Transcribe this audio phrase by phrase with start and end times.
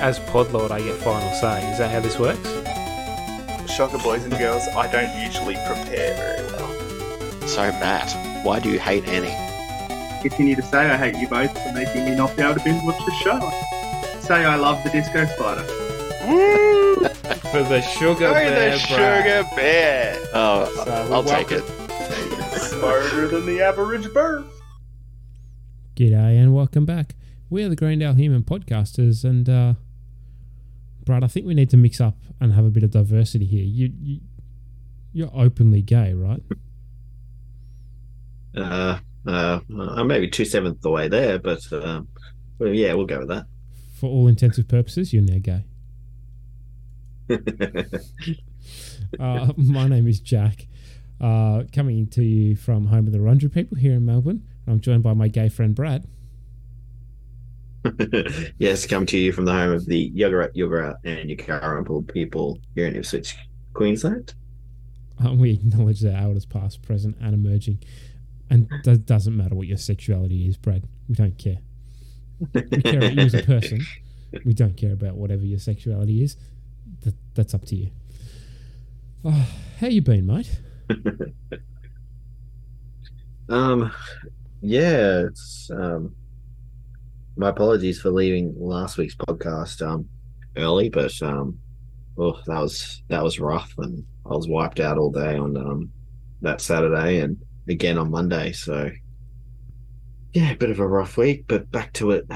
[0.00, 1.70] as Podlord, I get final say.
[1.72, 2.48] Is that how this works?
[3.72, 7.48] Shocker, boys and girls, I don't usually prepare very well.
[7.48, 9.34] So, Matt, why do you hate Annie?
[10.22, 12.82] Continue to say I hate you both for making me not be able to binge
[12.84, 13.38] watch the show.
[14.20, 15.62] Say I love the disco spider.
[17.50, 19.24] For the sugar Oh, bear, the Brad.
[19.44, 20.18] sugar bear.
[20.34, 21.64] Oh, So I'll we take it.
[22.60, 24.44] Smarter than the average bird.
[25.96, 27.14] G'day and welcome back.
[27.50, 29.74] We are the Greendale Human Podcasters, and uh,
[31.08, 33.64] Brad, I think we need to mix up and have a bit of diversity here.
[33.64, 34.20] You, you
[35.14, 36.42] you're openly gay, right?
[38.54, 42.08] Uh, uh, I'm maybe two sevenths the way there, but um,
[42.58, 43.46] well, yeah, we'll go with that.
[43.98, 45.64] For all intensive purposes, you're now gay.
[49.18, 50.66] Uh, my name is Jack,
[51.18, 54.46] uh, coming to you from home of the Rundra people here in Melbourne.
[54.66, 56.06] I'm joined by my gay friend Brad.
[58.58, 62.86] yes, come to you from the home of the Yoga Yoga and Yukarumple people here
[62.86, 63.36] in Ipswich,
[63.74, 64.34] Queensland.
[65.18, 67.82] Um, we acknowledge their elders, past, present, and emerging.
[68.50, 70.84] And that doesn't matter what your sexuality is, Brad.
[71.08, 71.58] We don't care.
[72.54, 73.84] We care about you as a person.
[74.44, 76.36] We don't care about whatever your sexuality is.
[77.02, 77.90] That, that's up to you.
[79.24, 79.46] Oh,
[79.80, 80.60] how you been, mate?
[83.48, 83.92] Um,
[84.60, 86.14] yeah, it's um,
[87.38, 90.08] my apologies for leaving last week's podcast um
[90.56, 91.56] early, but um,
[92.18, 95.90] oh, that was that was rough, and I was wiped out all day on um
[96.42, 97.36] that Saturday and
[97.68, 98.52] again on Monday.
[98.52, 98.90] So
[100.32, 102.28] yeah, a bit of a rough week, but back to it,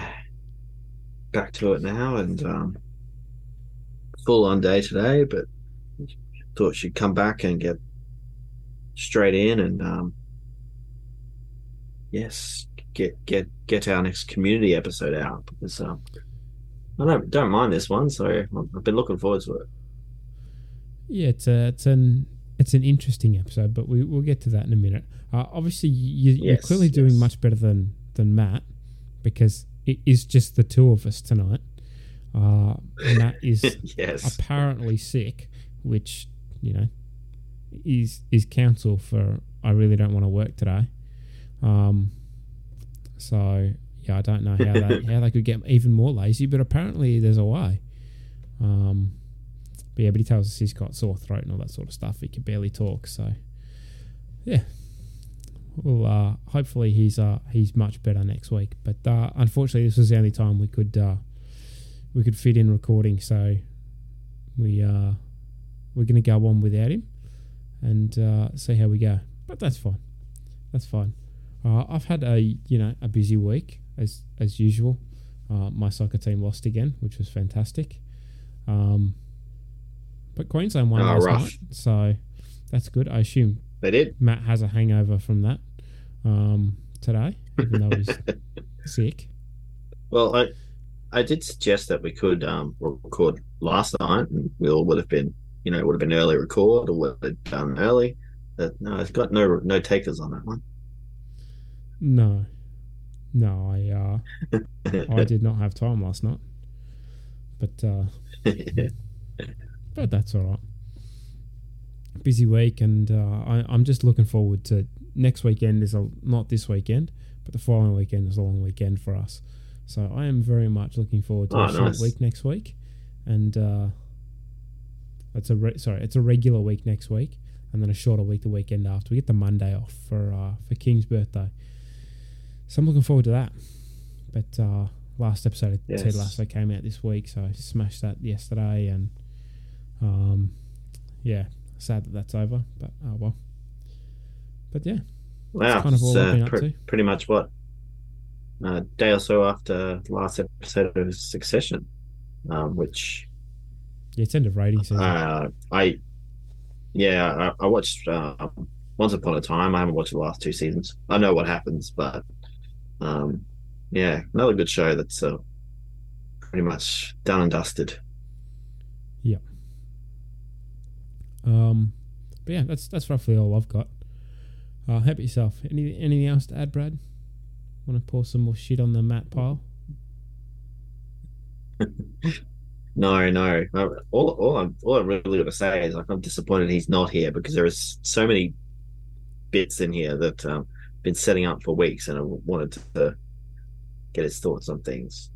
[1.32, 2.78] back to it now, and um,
[4.24, 5.24] full on day today.
[5.24, 5.46] But
[6.56, 7.76] thought she'd come back and get
[8.94, 10.12] straight in and um
[12.10, 16.02] yes, get get get our next community episode out because um,
[17.00, 19.66] I don't don't mind this one, so I've been looking forward to it.
[21.08, 22.26] Yeah, it's a, it's an
[22.58, 25.04] it's an interesting episode, but we we'll get to that in a minute.
[25.32, 28.62] Uh, obviously, you, you're Yes, clearly doing much better than than Matt
[29.22, 31.60] because it is just the two of us tonight.
[32.34, 32.74] Uh,
[33.16, 35.48] Matt is yes, apparently sick,
[35.82, 36.28] which
[36.60, 36.88] you know
[37.84, 40.88] is is counsel for I really don't want to work today.
[41.62, 42.10] Um,
[43.22, 43.70] so
[44.02, 47.18] yeah, I don't know how they how they could get even more lazy, but apparently
[47.20, 47.80] there's a way.
[48.60, 49.12] Um,
[49.94, 51.94] but yeah, but he tells us he's got sore throat and all that sort of
[51.94, 52.20] stuff.
[52.20, 53.32] He can barely talk, so
[54.44, 54.62] yeah.
[55.76, 58.74] Well, uh, hopefully he's uh, he's much better next week.
[58.84, 61.16] But uh, unfortunately, this was the only time we could uh,
[62.14, 63.56] we could fit in recording, so
[64.58, 65.12] we uh,
[65.94, 67.06] we're going to go on without him
[67.80, 69.20] and uh, see how we go.
[69.46, 69.98] But that's fine.
[70.72, 71.14] That's fine.
[71.64, 74.98] Uh, I've had a you know a busy week as as usual.
[75.50, 78.00] Uh, my soccer team lost again, which was fantastic.
[78.66, 79.14] Um,
[80.34, 81.40] but Queensland won Oh, last rough.
[81.42, 82.14] night, so
[82.70, 83.08] that's good.
[83.08, 84.16] I assume they did.
[84.20, 85.60] Matt has a hangover from that
[86.24, 88.08] um, today, even though he's
[88.86, 89.28] sick.
[90.10, 90.48] Well, I
[91.12, 95.08] I did suggest that we could um record last night, and we all would have
[95.08, 95.34] been
[95.64, 98.16] you know would have been early record or would have done early.
[98.56, 100.62] But no, it's got no no takers on that one.
[102.04, 102.46] No,
[103.32, 103.90] no, I
[104.56, 104.58] uh,
[105.08, 106.40] I did not have time last night,
[107.60, 108.04] but uh,
[109.94, 110.60] but that's all right.
[112.24, 113.14] Busy week, and uh,
[113.46, 115.82] I, I'm just looking forward to next weekend.
[115.84, 117.12] Is a not this weekend,
[117.44, 119.40] but the following weekend is a long weekend for us.
[119.86, 122.00] So I am very much looking forward to Oh, a short nice.
[122.00, 122.74] week next week,
[123.26, 123.86] and uh,
[125.36, 127.38] it's a re- sorry, it's a regular week next week,
[127.72, 129.10] and then a shorter week the weekend after.
[129.10, 131.48] We get the Monday off for uh, for King's birthday,
[132.72, 133.52] so I'm looking forward to that.
[134.32, 134.86] But uh,
[135.18, 136.16] last episode of Ted Yes.
[136.16, 139.10] Lasso came out this week, so I smashed that yesterday, and
[140.00, 140.52] um,
[141.22, 141.44] yeah,
[141.76, 143.36] sad that that's over, but oh well.
[144.72, 145.00] But yeah,
[145.52, 146.78] Wow, kind of it's, all uh, been up pre- to.
[146.86, 147.50] pretty much what
[148.64, 151.84] a day or so after the last episode of Succession,
[152.48, 153.28] um, which
[154.16, 154.98] yeah, it's end of rating season.
[155.02, 155.98] uh, I
[156.94, 158.48] yeah I, I watched uh,
[158.96, 159.74] Once Upon a Time.
[159.74, 160.96] I haven't watched the last two seasons.
[161.10, 162.24] I know what happens, but
[163.02, 163.44] um,
[163.90, 165.36] yeah, another good show that's uh,
[166.40, 167.98] pretty much done and dusted.
[171.44, 171.92] Um,
[172.44, 173.88] but yeah, that's that's roughly all I've got.
[174.88, 175.56] Uh, how about yourself?
[175.70, 176.98] Any anything else to add, Brad?
[177.86, 179.60] Want to pour some more shit on the Matt pile?
[182.94, 183.64] No, no.
[183.72, 187.08] Uh, All, all I'm, all I'm really to say is like I'm disappointed he's not
[187.08, 188.52] here because there is so many
[189.50, 190.66] bits in here that um,
[191.02, 193.16] been setting up for weeks, and I wanted to
[194.12, 195.30] get his thoughts on things.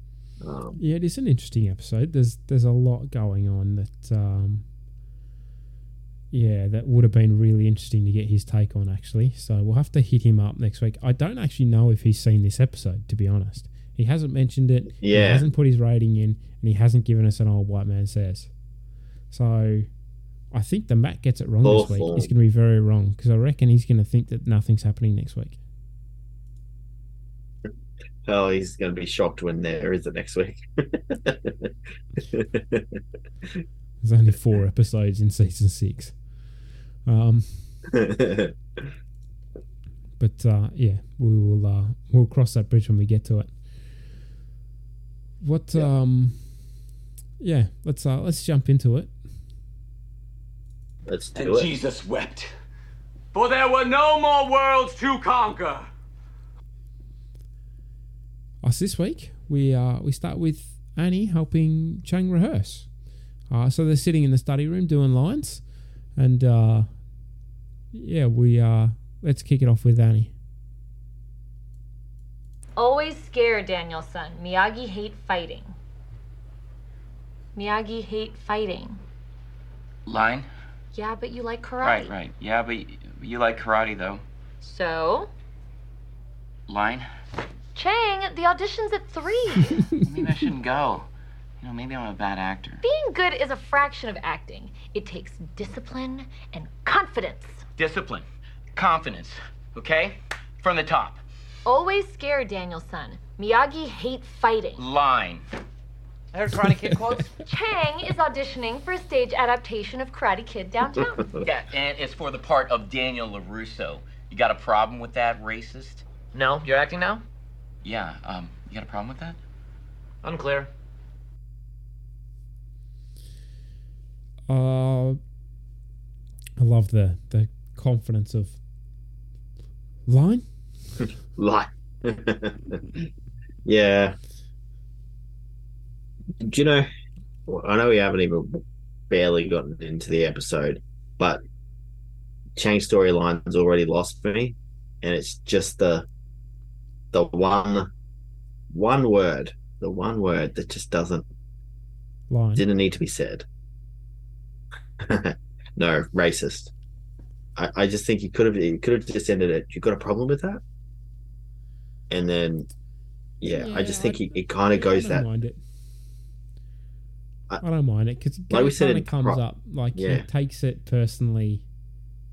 [0.47, 2.13] Um, Yeah, it is an interesting episode.
[2.13, 4.65] There's there's a lot going on that um
[6.31, 9.33] yeah, that would have been really interesting to get his take on actually.
[9.35, 10.97] So we'll have to hit him up next week.
[11.03, 13.69] I don't actually know if he's seen this episode, to be honest.
[13.95, 14.93] He hasn't mentioned it.
[15.01, 15.33] He Yeah.
[15.33, 18.49] hasn't put his rating in and he hasn't given us an old white man says.
[19.31, 19.83] So
[20.57, 22.01] I think the Matt gets it wrong this week.
[22.15, 24.83] He's going to be very wrong because I reckon he's going to think that nothing's
[24.83, 25.59] happening next week.
[28.29, 30.57] oh, he's going to be shocked when there is it next week.
[34.03, 36.13] There's only four episodes in season six.
[37.07, 37.45] Um,
[40.19, 43.51] But uh, yeah, we will uh, we'll cross that bridge when we get to it.
[45.41, 45.83] What Yeah.
[46.01, 46.33] um
[47.39, 49.11] yeah, let's uh let's jump into it.
[51.07, 51.63] Let's And do it.
[51.63, 52.49] Jesus wept.
[53.33, 55.87] For there were no more worlds to conquer.
[58.65, 60.67] Us this week, we uh we start with
[60.97, 62.89] Annie helping Chang rehearse.
[63.51, 65.63] Uh so they're sitting in the study room doing lines
[66.17, 66.83] and uh
[67.93, 68.89] yeah, we uh
[69.23, 70.33] let's kick it off with Annie.
[72.77, 74.33] Always scared, Daniel-san.
[74.43, 75.63] Miyagi hate fighting.
[77.57, 78.99] Miyagi hate fighting.
[80.05, 80.45] Line?
[80.97, 81.87] Yeah, but you like karate.
[81.87, 82.33] Right, right.
[82.41, 82.87] Yeah, but y-
[83.21, 84.19] you like karate, though.
[84.61, 85.29] So,
[86.69, 87.05] Line?
[87.75, 89.53] Chang, the audition's at three.
[89.91, 91.05] Maybe I shouldn't go.
[91.61, 92.79] You know, maybe I'm a bad actor.
[92.83, 94.71] Being good is a fraction of acting.
[94.95, 97.45] It takes discipline and confidence.
[97.77, 98.23] Discipline.
[98.75, 99.29] Confidence.
[99.77, 100.19] Okay?
[100.63, 101.17] From the top.
[101.65, 103.19] Always scared, Daniel-san.
[103.41, 104.77] Miyagi hate fighting.
[104.79, 105.41] Line.
[106.35, 107.29] I heard Karate Kid quotes.
[107.47, 111.31] Chang is auditioning for a stage adaptation of Karate Kid downtown.
[111.47, 113.99] yeah, and it's for the part of Daniel LaRusso.
[114.31, 116.03] You got a problem with that, racist?
[116.35, 117.23] No, you're acting now?
[117.83, 119.35] Yeah, um, you got a problem with that?
[120.25, 120.69] Unclear.
[124.49, 125.11] Uh
[126.59, 128.49] I love the the confidence of
[130.07, 130.43] line.
[131.39, 131.69] Like,
[133.67, 134.15] yeah.
[136.49, 136.85] Do you know?
[137.67, 138.65] I know we haven't even
[139.09, 140.83] barely gotten into the episode,
[141.19, 141.41] but
[142.57, 144.55] Chang's storyline's already lost for me,
[145.03, 146.07] and it's just the
[147.13, 147.93] the one
[148.73, 151.25] one word, the one word that just doesn't
[152.31, 152.55] Line.
[152.55, 153.45] didn't need to be said.
[155.77, 156.71] no, racist.
[157.57, 159.67] I, I just think he could have he could have just ended it.
[159.71, 160.61] You got a problem with that?
[162.11, 162.67] And then,
[163.41, 165.55] yeah, I just think I- he, it kind of goes I don't that.
[167.51, 167.55] It.
[167.55, 169.57] I- I, don't mind it because Like we it said kind of comes pro- up
[169.73, 170.17] like Yeah.
[170.17, 171.63] he takes it personally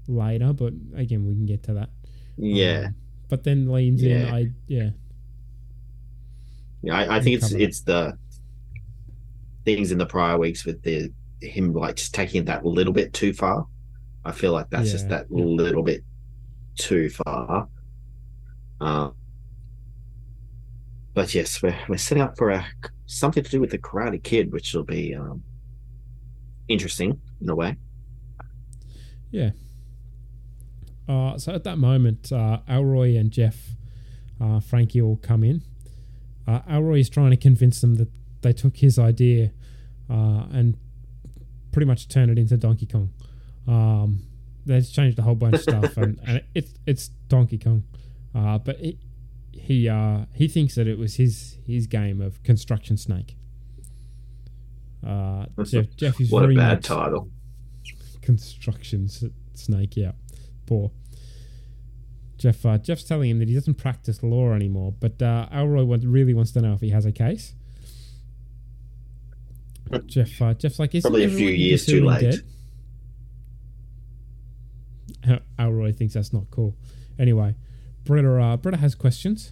[0.08, 1.90] later, but again we can get to that.
[2.38, 2.96] Yeah, Um,
[3.30, 4.26] but then leans in.
[4.28, 4.90] I yeah.
[6.82, 6.96] yeah.
[6.98, 7.62] I, I think it's that.
[7.62, 8.18] it's the
[9.66, 11.12] things in the prior weeks with the
[11.42, 13.68] him like just taking it that little bit too far.
[14.26, 15.44] I feel like that's just that yeah.
[15.44, 16.04] little bit
[16.78, 17.68] too far.
[18.82, 19.10] Uh,
[21.14, 22.66] but yes, we're we're setting up for a
[23.06, 25.44] something to do with the Karate Kid, which will be um,
[26.68, 27.78] interesting in a way.
[29.32, 29.52] Yeah.
[31.08, 33.72] Uh, so at that moment, uh, Elroy and Jeff,
[34.40, 35.62] uh, Frankie all come in.
[36.48, 38.10] Uh, Elroy is trying to convince them that
[38.42, 39.52] they took his idea
[40.10, 40.78] uh, and
[41.72, 43.10] pretty much turned it into Donkey Kong.
[43.68, 44.24] Um,
[44.66, 47.84] they've changed a whole bunch of stuff, and, and it's it's Donkey Kong.
[48.34, 48.78] Uh, but
[49.54, 53.36] he uh, he thinks that it was his his game of Construction Snake.
[55.06, 57.30] Uh, Jeff Jeff is what a very bad much title.
[58.22, 59.96] construction s- snake.
[59.98, 60.14] Yeah,
[60.66, 60.92] poor.
[62.38, 62.66] Jeff.
[62.66, 66.34] Uh, Jeff's telling him that he doesn't practice law anymore, but uh, Elroy want, really
[66.34, 67.54] wants to know if he has a case.
[70.08, 70.42] Jeff.
[70.42, 72.22] Uh, Jeff's like, isn't Probably a few years too late.
[72.22, 72.40] dead?
[75.60, 76.76] Al- Elroy thinks that's not cool.
[77.20, 77.56] Anyway,
[78.04, 79.52] Britta, uh, Britta has questions.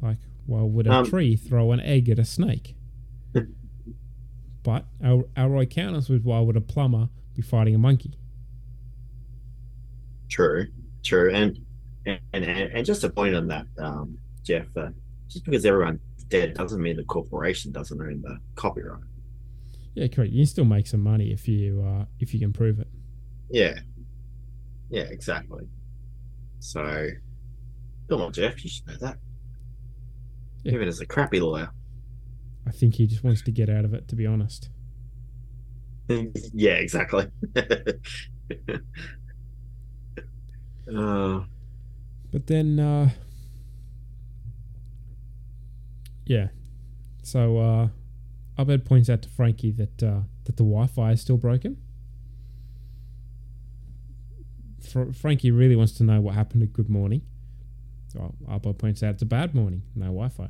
[0.00, 2.74] Like, well, would a Um, tree throw an egg at a snake?
[4.62, 8.14] but Al- Elroy counters with, why would a plumber be fighting a monkey?
[10.28, 10.66] True,
[11.02, 11.58] true, and
[12.06, 14.66] and and, and just a point on that, um, Jeff.
[14.76, 14.90] Uh,
[15.28, 19.02] just because everyone's dead doesn't mean the corporation doesn't own the copyright.
[19.94, 20.32] Yeah, correct.
[20.32, 22.86] You can still make some money if you uh, if you can prove it.
[23.50, 23.80] Yeah,
[24.88, 25.66] yeah, exactly.
[26.60, 27.08] So,
[28.10, 29.16] come on, Jeff, you should know that.
[30.64, 30.72] Yeah.
[30.74, 31.70] Even as a crappy lawyer.
[32.66, 34.08] I think he just wants to get out of it.
[34.08, 34.68] To be honest.
[36.08, 37.28] yeah, exactly.
[40.94, 41.40] uh,
[42.32, 43.10] But then, uh,
[46.26, 46.48] yeah,
[47.22, 47.88] So uh,
[48.58, 51.76] Abed points out to Frankie that uh, that the Wi-Fi is still broken.
[54.80, 57.22] Fr- Frankie really wants to know what happened at Good Morning.
[58.12, 60.48] So Abed points out it's a bad morning, no Wi-Fi.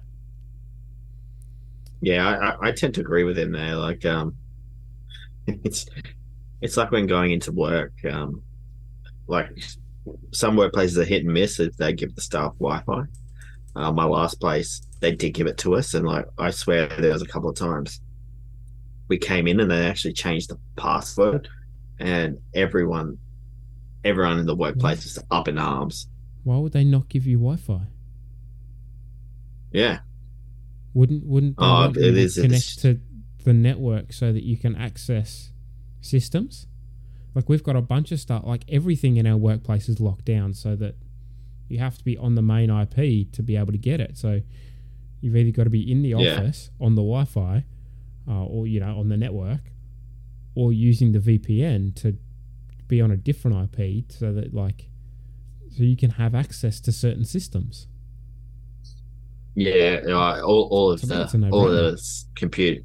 [2.00, 3.76] Yeah, I, I, I tend to agree with him there.
[3.76, 4.34] Like, um,
[5.46, 5.86] it's
[6.62, 8.42] it's like when going into work, um,
[9.26, 9.50] like
[10.32, 13.02] some workplaces are hit and miss if they give the staff Wi-Fi.
[13.76, 17.12] Uh, my last place, they did give it to us, and like I swear there
[17.12, 18.00] was a couple of times
[19.08, 21.48] we came in and they actually changed the password,
[21.98, 23.18] and everyone,
[24.04, 26.08] everyone in the workplace was up in arms.
[26.44, 27.82] Why would they not give you Wi-Fi?
[29.72, 30.00] Yeah,
[30.94, 33.00] Wouldn't wouldn't they Oh, it is- connect to
[33.44, 35.52] the network so that you can access
[36.00, 36.66] systems?
[37.34, 38.42] Like we've got a bunch of stuff.
[38.44, 40.96] Like everything in our workplace is locked down, so that
[41.68, 44.16] you have to be on the main IP to be able to get it.
[44.18, 44.40] So
[45.20, 46.16] you've either got to be in the Yeah.
[46.38, 47.64] office on the Wi-Fi,
[48.26, 49.70] uh, or you know on the network,
[50.56, 52.16] or using the VPN to
[52.88, 54.89] be on a different IP, so that like
[55.76, 57.86] so you can have access to certain systems.
[59.54, 60.00] yeah.
[60.06, 62.84] uh, all all of the all of the compute,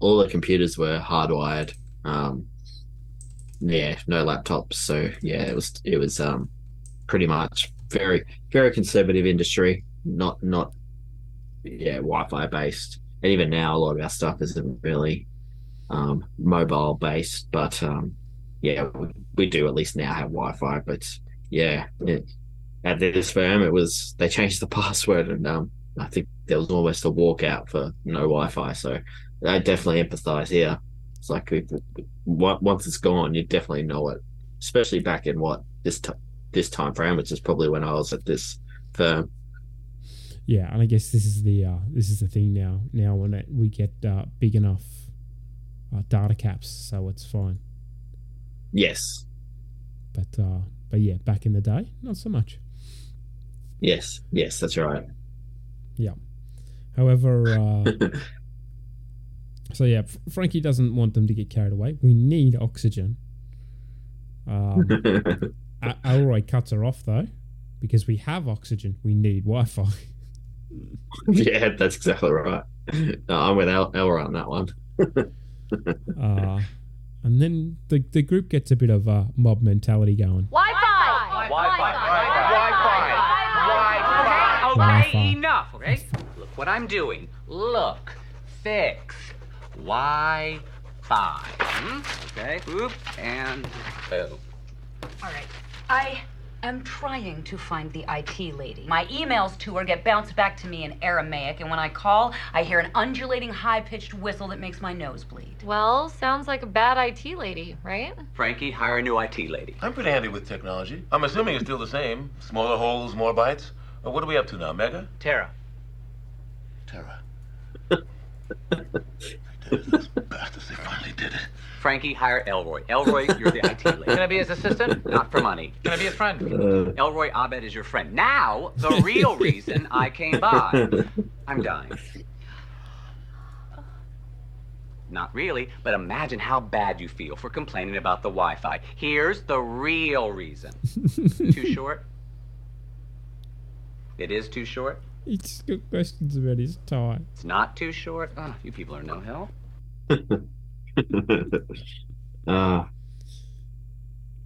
[0.00, 1.74] all the computers were hardwired.
[2.04, 2.46] Um,
[3.60, 4.74] yeah, no laptops.
[4.74, 6.48] So yeah, it was it was um
[7.06, 9.84] pretty much very very conservative industry.
[10.04, 10.72] Not not
[11.62, 13.00] yeah Wi-Fi based.
[13.22, 15.26] And even now, a lot of our stuff isn't really
[15.88, 17.48] um, mobile based.
[17.52, 18.14] But um,
[18.60, 20.80] yeah, we, we do at least now have Wi-Fi.
[20.80, 21.08] But
[21.50, 22.30] yeah, it,
[22.84, 26.70] at this firm, it was they changed the password, and um, I think there was
[26.70, 28.72] almost a walkout for no Wi-Fi.
[28.72, 28.98] So
[29.46, 30.78] I definitely empathize here.
[31.18, 31.66] It's like we-
[32.26, 34.18] once it's gone, you definitely know it.
[34.60, 36.12] Especially back in what this t-
[36.52, 38.58] this time frame, which is probably when I was at this
[38.94, 39.30] firm.
[40.46, 42.80] Yeah, and I guess this is the uh, this is the thing now.
[42.92, 44.82] Now when it, we get uh, big enough
[45.94, 47.58] uh, data caps, so it's fine.
[48.72, 49.24] Yes,
[50.12, 50.58] But uh,
[50.94, 52.60] but yeah, back in the day, not so much.
[53.80, 55.04] yes, yes, that's right.
[55.96, 56.12] Yeah.
[56.96, 58.08] However, uh,
[59.72, 61.98] so yeah, F- Frankie doesn't want them to get carried away.
[62.00, 63.16] We need oxygen.
[64.46, 64.86] Um,
[65.82, 67.26] A- Elroy cuts her off though,
[67.80, 68.96] because we have oxygen.
[69.02, 69.88] We need Wi-Fi.
[71.28, 72.62] yeah, that's exactly right.
[73.28, 74.68] No, I'm with El- Elroy on that one.
[76.20, 76.60] Uh,
[77.24, 80.46] and then the the group gets a bit of uh, mob mentality going.
[81.48, 81.90] Wi-Fi.
[84.72, 85.18] Okay, Wi-Fi.
[85.44, 86.00] enough, okay?
[86.36, 87.28] Look what I'm doing.
[87.46, 88.16] Look.
[88.62, 89.14] Fix.
[89.76, 91.46] Wi-Fi.
[91.60, 92.00] Hmm?
[92.38, 93.68] Okay, oop, and
[94.08, 94.38] boom.
[95.22, 95.46] All right.
[95.88, 96.22] I
[96.64, 98.86] am trying to find the IT lady.
[98.88, 102.32] My emails to her get bounced back to me in Aramaic, and when I call,
[102.52, 105.56] I hear an undulating, high pitched whistle that makes my nose bleed.
[105.62, 108.14] Well, sounds like a bad IT lady, right?
[108.32, 109.76] Frankie, hire a new IT lady.
[109.82, 111.04] I'm pretty handy with technology.
[111.12, 112.30] I'm assuming it's still the same.
[112.40, 113.70] Smaller holes, more bytes.
[114.04, 115.08] Uh, what are we up to now, Mega?
[115.20, 115.50] Tara.
[116.86, 117.20] Terra.
[117.88, 117.96] they
[118.70, 118.86] did
[119.70, 119.90] it.
[119.90, 121.46] Those bastards, they finally did it.
[121.84, 122.82] Frankie, hire Elroy.
[122.88, 124.04] Elroy, you're the IT lady.
[124.04, 125.04] Can I be his assistant?
[125.04, 125.74] Not for money.
[125.82, 126.40] Can I be his friend?
[126.40, 128.14] Uh, Elroy Abed is your friend.
[128.14, 130.88] Now, the real reason I came by.
[131.46, 131.92] I'm dying.
[135.10, 138.80] Not really, but imagine how bad you feel for complaining about the Wi Fi.
[138.96, 140.72] Here's the real reason.
[141.52, 142.06] too short?
[144.16, 145.02] It is too short?
[145.26, 147.18] It's got questions about his tie.
[147.34, 148.32] It's not too short?
[148.38, 149.50] Oh, you people are no help.
[152.46, 152.84] uh,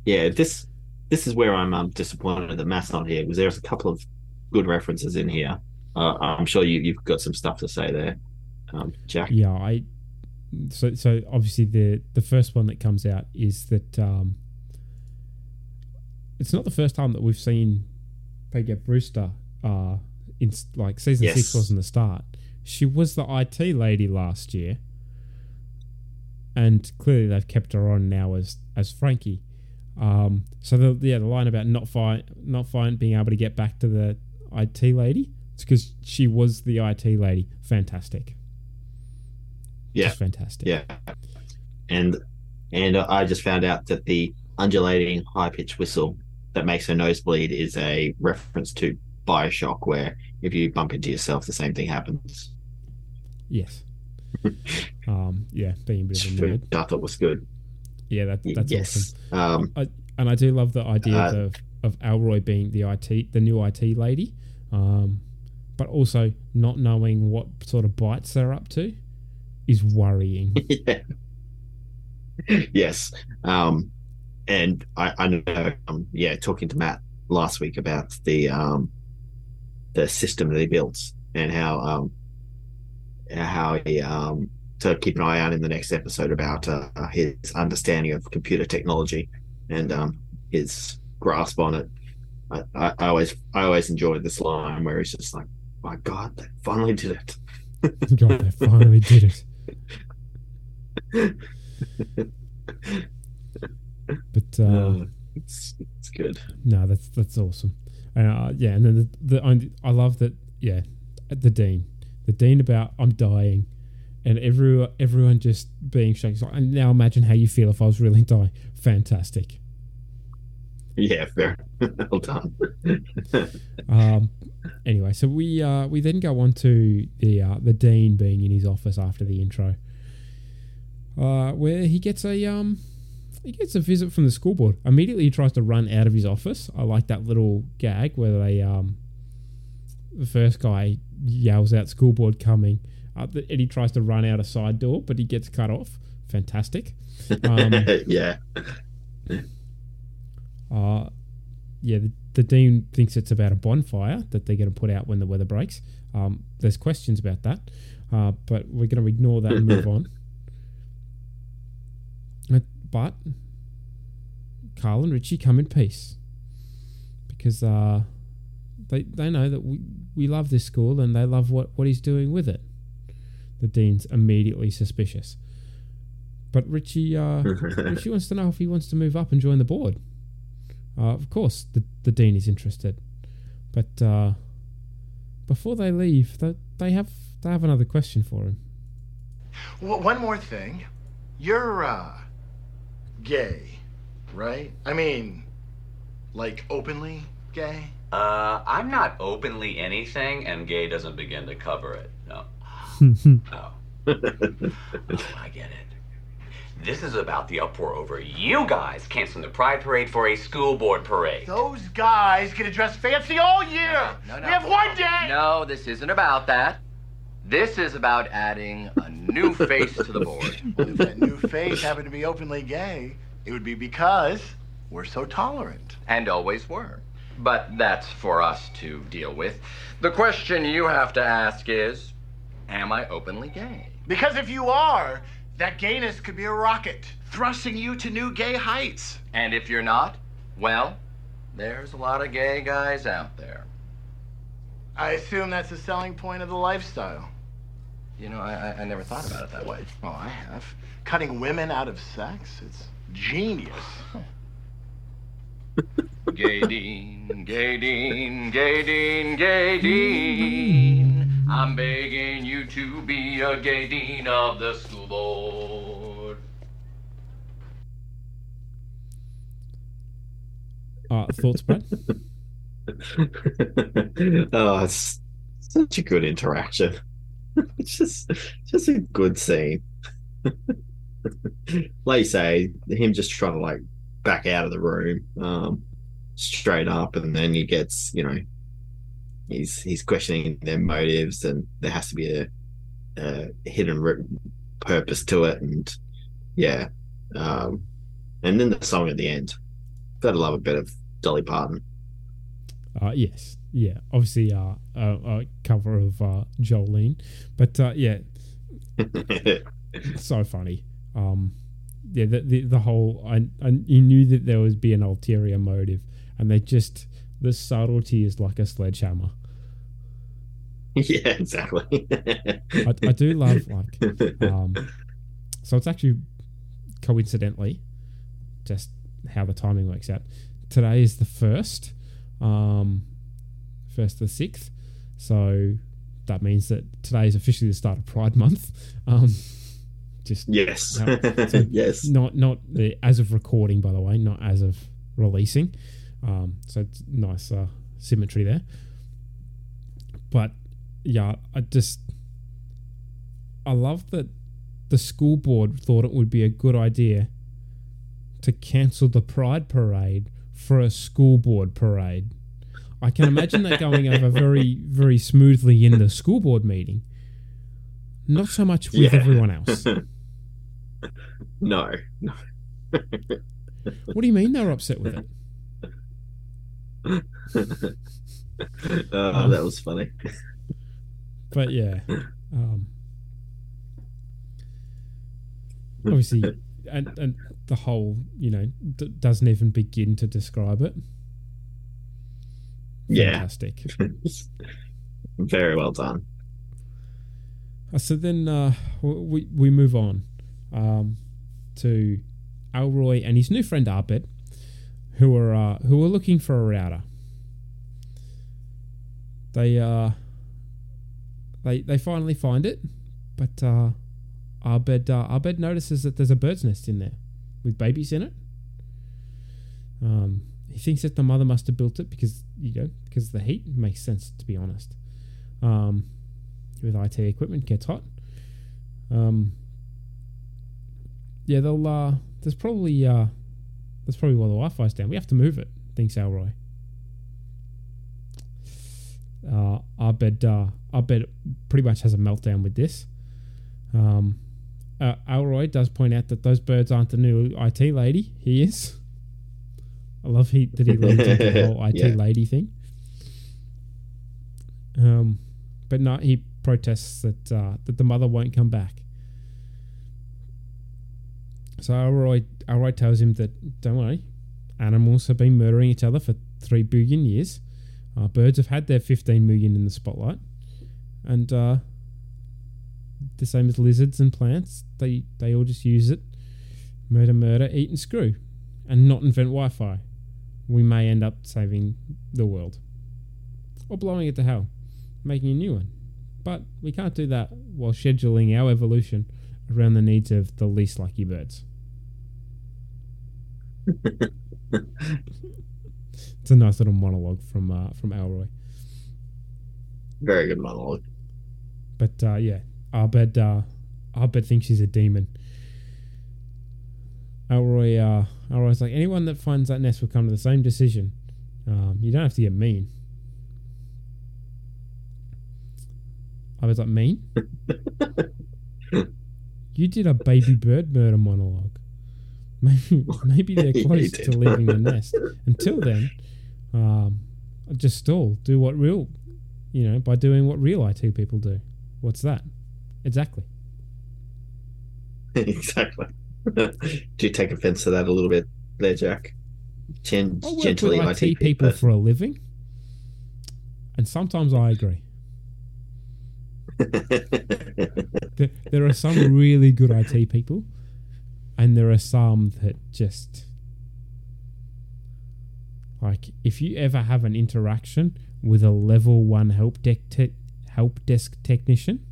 [0.05, 0.67] yeah, this
[1.11, 4.05] this is where I'm um, disappointed that Matt's not here because there's a couple of
[4.53, 5.59] good references in here.
[5.97, 8.19] Uh, I'm sure you you've got some stuff to say there,
[8.73, 9.31] um, Jack.
[9.31, 9.83] Yeah, I.
[10.71, 14.37] So so obviously the the first one that comes out is that um,
[16.39, 17.85] it's not the first time that we've seen
[18.51, 19.31] Paget Brewster.
[19.63, 19.97] Uh,
[20.41, 22.25] in like season six wasn't the start.
[22.63, 24.79] She was the IT lady last year,
[26.59, 29.41] and clearly they've kept her on now as as Frankie.
[30.01, 33.55] Um, so the yeah the line about not fine not fine being able to get
[33.57, 34.17] back to the
[34.53, 35.31] IT lady.
[35.55, 37.49] It's because she was the IT lady.
[37.63, 38.35] Fantastic.
[39.93, 40.69] Yeah, Just fantastic.
[40.69, 40.83] yeah,
[41.89, 42.17] and
[42.73, 46.17] and I just found out that the undulating high pitched whistle
[46.55, 48.97] that makes her nose bleed is a reference to
[49.27, 52.53] Bioshock, where if you bump into yourself, the same thing happens.
[53.49, 53.85] Yes.
[55.09, 56.75] um, yeah, being a bit of a nerd.
[56.75, 57.47] I thought was good.
[58.09, 59.15] Yeah, that, that's yes.
[59.33, 59.63] awesome.
[59.63, 59.87] Um, I,
[60.19, 63.63] and I do love the idea Uh, of, of Elroy being the IT, the new
[63.65, 64.35] IT lady,
[64.73, 65.21] um,
[65.77, 68.95] but also not knowing what sort of bites they're up to
[69.67, 70.57] is worrying.
[70.87, 71.01] yeah.
[72.73, 73.13] yes.
[73.45, 73.91] Um,
[74.49, 78.91] and I, I know, um, yeah, talking to Matt last week about the um,
[79.93, 80.99] the system that he built
[81.35, 82.13] and how um,
[83.31, 87.35] how he um, to keep an eye out in the next episode about uh, his
[87.55, 89.29] understanding of computer technology
[89.71, 90.19] and um,
[90.51, 91.91] his grasp on it.
[92.51, 95.47] I, I, I always I always enjoyed this line where he's just like,
[95.83, 97.37] "My God, they finally did it."
[98.17, 99.45] God, they finally did it.
[104.33, 105.05] But uh, Uh,
[105.37, 106.41] it's it's good.
[106.65, 107.75] No, that's that's awesome.
[108.17, 110.35] Uh, yeah, and then the, the I, I love that.
[110.61, 110.81] Yeah,
[111.29, 111.87] the dean,
[112.29, 113.65] the dean about I'm dying,
[114.23, 116.43] and everyone everyone just being shocked.
[116.43, 118.51] Like, "And now imagine how you feel if I was really dying.
[118.79, 119.61] Fantastic.
[120.95, 121.57] Yeah, fair.
[122.11, 122.55] well done.
[123.89, 124.29] Um,
[124.85, 128.51] anyway, so we uh, we then go on to the uh, the dean being in
[128.51, 129.77] his office after the intro,
[131.17, 132.77] uh, where he gets a um
[133.43, 134.77] he gets a visit from the school board.
[134.85, 136.69] Immediately, he tries to run out of his office.
[136.77, 138.99] I like that little gag where they um
[140.19, 142.81] the first guy yells out "school board coming,"
[143.17, 145.71] uh, th- and he tries to run out a side door, but he gets cut
[145.71, 145.99] off.
[146.29, 146.95] Fantastic.
[147.45, 147.73] Um,
[148.07, 148.37] yeah.
[150.71, 151.09] uh,
[151.81, 155.07] yeah, the, the dean thinks it's about a bonfire that they're going to put out
[155.07, 155.81] when the weather breaks.
[156.13, 157.61] Um, there's questions about that,
[158.13, 160.09] uh, but we're going to ignore that and move on.
[162.91, 163.15] But
[164.77, 166.17] Carl and Richie come in peace
[167.27, 168.03] because uh,
[168.89, 169.81] they they know that we,
[170.15, 172.61] we love this school and they love what, what he's doing with it.
[173.61, 175.37] The dean's immediately suspicious,
[176.53, 177.43] but Richie uh,
[177.77, 179.99] Richie wants to know if he wants to move up and join the board.
[180.97, 183.01] Uh, of course, the, the dean is interested,
[183.73, 184.33] but uh,
[185.47, 187.11] before they leave, they, they have
[187.43, 188.61] they have another question for him.
[189.81, 190.85] W- one more thing.
[191.39, 192.13] You're, uh,
[193.23, 193.79] gay,
[194.35, 194.73] right?
[194.85, 195.45] I mean,
[196.35, 197.23] like openly
[197.53, 197.91] gay?
[198.13, 202.11] Uh, I'm not openly anything, and gay doesn't begin to cover it.
[202.29, 202.45] No.
[203.53, 203.73] Oh.
[204.11, 205.89] oh, I get it.
[206.83, 210.77] This is about the uproar over you guys canceling the Pride Parade for a school
[210.77, 211.47] board parade.
[211.47, 214.17] Those guys get to dress fancy all year.
[214.27, 215.27] No, no, we have one day.
[215.29, 216.79] No, this isn't about that.
[217.45, 220.61] This is about adding a new face to the board.
[220.77, 224.41] Well, if that new face happened to be openly gay, it would be because
[224.91, 225.97] we're so tolerant.
[226.07, 227.01] And always were.
[227.39, 229.61] But that's for us to deal with.
[230.01, 232.13] The question you have to ask is
[232.69, 233.89] Am I openly gay?
[234.07, 235.23] Because if you are,
[235.57, 239.19] that gayness could be a rocket, thrusting you to new gay heights.
[239.33, 240.17] And if you're not,
[240.59, 240.97] well,
[241.57, 243.65] there's a lot of gay guys out there.
[244.97, 247.29] I assume that's the selling point of the lifestyle.
[248.19, 249.85] You know, I, I, I never thought about it that way.
[250.03, 250.65] Oh, I have.
[251.05, 252.61] Cutting women out of sex?
[252.65, 253.75] It's genius.
[256.35, 261.45] Gay Dean, Gay Dean, Gay Dean, Gay Dean.
[261.51, 266.39] I'm begging you to be a Gay Dean of the school board.
[271.11, 271.85] Uh, thoughts, Brad?
[274.53, 275.21] oh, it's
[275.61, 276.99] such a good interaction.
[277.77, 278.31] It's just
[278.67, 279.83] just a good scene.
[282.05, 283.81] like you say, him just trying to like
[284.29, 285.83] back out of the room, um,
[286.35, 288.37] straight up, and then he gets, you know,
[289.49, 292.47] he's he's questioning their motives, and there has to be a,
[293.17, 294.39] a hidden
[294.81, 295.97] purpose to it, and
[296.57, 296.89] yeah,
[297.37, 297.83] um,
[298.43, 299.55] and then the song at the end.
[300.21, 301.83] Gotta love a bit of Dolly Parton.
[303.01, 303.97] Uh, yes, yeah.
[304.13, 307.19] Obviously, uh, a, a cover of uh, Jolene,
[307.57, 308.19] but uh, yeah,
[310.17, 310.85] so funny.
[311.15, 311.53] Um,
[312.13, 315.59] yeah, the the, the whole I, I you knew that there was be an ulterior
[315.59, 316.01] motive,
[316.39, 317.07] and they just
[317.41, 319.31] the subtlety is like a sledgehammer.
[320.95, 322.07] yeah, exactly.
[322.11, 324.75] I, I do love like um,
[325.63, 326.19] so it's actually
[327.03, 327.81] coincidentally
[328.65, 328.91] just
[329.31, 330.23] how the timing works out.
[330.69, 331.93] Today is the first,
[332.41, 333.03] um,
[333.95, 334.71] first of the sixth,
[335.17, 335.75] so
[336.27, 338.71] that means that today is officially the start of Pride Month.
[339.07, 339.29] Um,
[340.29, 341.01] just Yes.
[341.01, 342.05] uh, so Yes.
[342.07, 344.77] not not the, as of recording, by the way, not as of
[345.17, 345.75] releasing.
[346.23, 347.67] Um, so it's nice uh,
[347.99, 348.63] symmetry there.
[350.31, 350.53] But
[351.05, 352.01] yeah, I just
[353.67, 354.29] I love that
[354.91, 357.29] the school board thought it would be a good idea
[358.43, 362.35] to cancel the Pride Parade for a school board parade.
[363.03, 367.03] I can imagine that going over very, very smoothly in the school board meeting.
[368.27, 369.21] Not so much with Yeah.
[369.21, 369.85] everyone else.
[371.61, 372.33] No, no.
[372.91, 375.27] What do you mean they were upset with it?
[379.13, 380.11] oh, that was funny.
[381.51, 382.01] But yeah,
[382.53, 382.87] um,
[386.07, 386.43] obviously,
[386.91, 387.35] and and
[387.67, 390.95] the whole you know d- doesn't even begin to describe it.
[393.09, 393.33] Yeah.
[393.33, 393.85] Fantastic.
[395.39, 396.27] Very well done.
[397.93, 400.25] Uh, So then uh, we we move on
[400.73, 401.17] um,
[401.77, 402.21] to
[402.75, 404.29] Elroy and his new friend Abed,
[405.15, 407.03] who are uh, who are looking for a router.
[409.53, 410.11] They uh
[411.65, 412.81] they they finally find it,
[413.37, 413.91] but uh,
[414.65, 417.13] Abed uh, Abed notices that there's a bird's nest in there
[417.65, 418.33] with babies in it.
[420.03, 423.41] Um, he thinks that the mother must have built it because you know because the
[423.41, 424.95] heat makes sense to be honest.
[425.63, 426.05] Um,
[426.83, 428.03] with IT equipment gets hot.
[429.11, 429.53] Um,
[431.49, 431.87] yeah, they'll.
[431.87, 433.27] Uh, there's probably uh,
[434.07, 435.09] that's probably why the Wi-Fi's down.
[435.09, 435.69] We have to move it.
[435.97, 436.51] Thinks Elroy.
[439.51, 441.25] Uh, Abed, uh, Abed
[441.69, 443.07] pretty much has a meltdown with this.
[443.95, 444.39] Um,
[445.01, 448.33] uh, Elroy does point out that those birds aren't the new IT lady.
[448.39, 448.97] He is.
[450.25, 452.07] I love he that he leads into the whole IT Yeah.
[452.09, 452.73] lady thing.
[454.99, 455.39] Um,
[455.89, 459.01] but no, he protests that uh, that the mother won't come back.
[461.81, 464.23] So Elroy, Elroy tells him that don't worry,
[464.81, 467.61] animals have been murdering each other for three billion years.
[468.17, 470.39] Uh, birds have had their fifteen million in the spotlight,
[471.25, 471.77] and uh,
[473.37, 476.21] the same as lizards and plants, they they all just use it,
[477.09, 478.35] murder, murder, eat and screw,
[478.89, 480.01] and not invent Wi-Fi.
[480.67, 481.95] We may end up saving
[482.33, 482.79] the world,
[483.89, 484.67] or blowing it to hell,
[485.23, 485.91] making a new one.
[486.43, 489.31] But we can't do that while scheduling our evolution
[489.73, 491.65] around the needs of the least lucky birds.
[496.43, 498.47] it's a nice little monologue from uh, from Elroy.
[500.21, 501.05] Very good monologue.
[501.97, 502.59] But uh, yeah,
[502.93, 503.63] Abed uh,
[504.17, 505.29] Abed thinks she's a demon.
[507.51, 511.13] Elroy uh, Elroy's like anyone that finds that nest will come to the same decision.
[511.67, 512.91] Um, you don't have to get mean.
[516.61, 517.23] I was like mean.
[519.75, 521.78] you did a baby bird murder monologue.
[522.61, 525.17] Maybe maybe they're close to leaving the nest.
[525.47, 526.11] Until then,
[526.75, 527.21] um,
[527.77, 528.37] just stall.
[528.43, 529.09] Do what real,
[529.73, 531.61] you know, by doing what real IT people do.
[532.01, 532.43] What's that?
[533.05, 533.45] Exactly.
[535.35, 536.07] exactly.
[536.55, 536.73] Do
[537.21, 538.47] you take offense to that a little bit
[538.79, 539.35] there, Jack?
[540.03, 541.79] Gen- I work gently with IT people person.
[541.79, 542.41] for a living,
[543.97, 545.03] and sometimes I agree.
[546.79, 550.65] there, there are some really good IT people,
[551.59, 553.45] and there are some that just
[556.01, 560.33] like if you ever have an interaction with a level one help deck te-
[560.71, 562.07] help desk technician,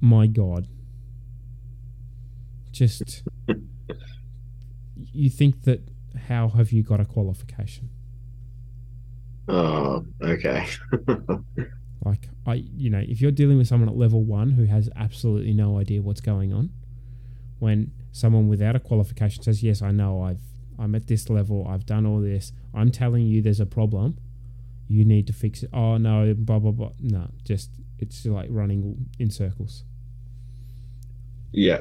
[0.00, 0.68] my god,
[2.70, 3.22] just
[5.12, 5.80] you think that
[6.28, 7.88] how have you got a qualification?
[9.48, 10.66] Oh, okay.
[12.04, 15.54] Like I, you know, if you're dealing with someone at level one who has absolutely
[15.54, 16.68] no idea what's going on,
[17.64, 20.44] when someone without a qualification says, "Yes, I know, I've
[20.78, 24.18] I'm at this level, I've done all this, I'm telling you there's a problem,
[24.86, 26.92] you need to fix it." Oh no, blah blah blah.
[27.00, 29.84] No, just it's like running in circles.
[31.52, 31.80] yeah.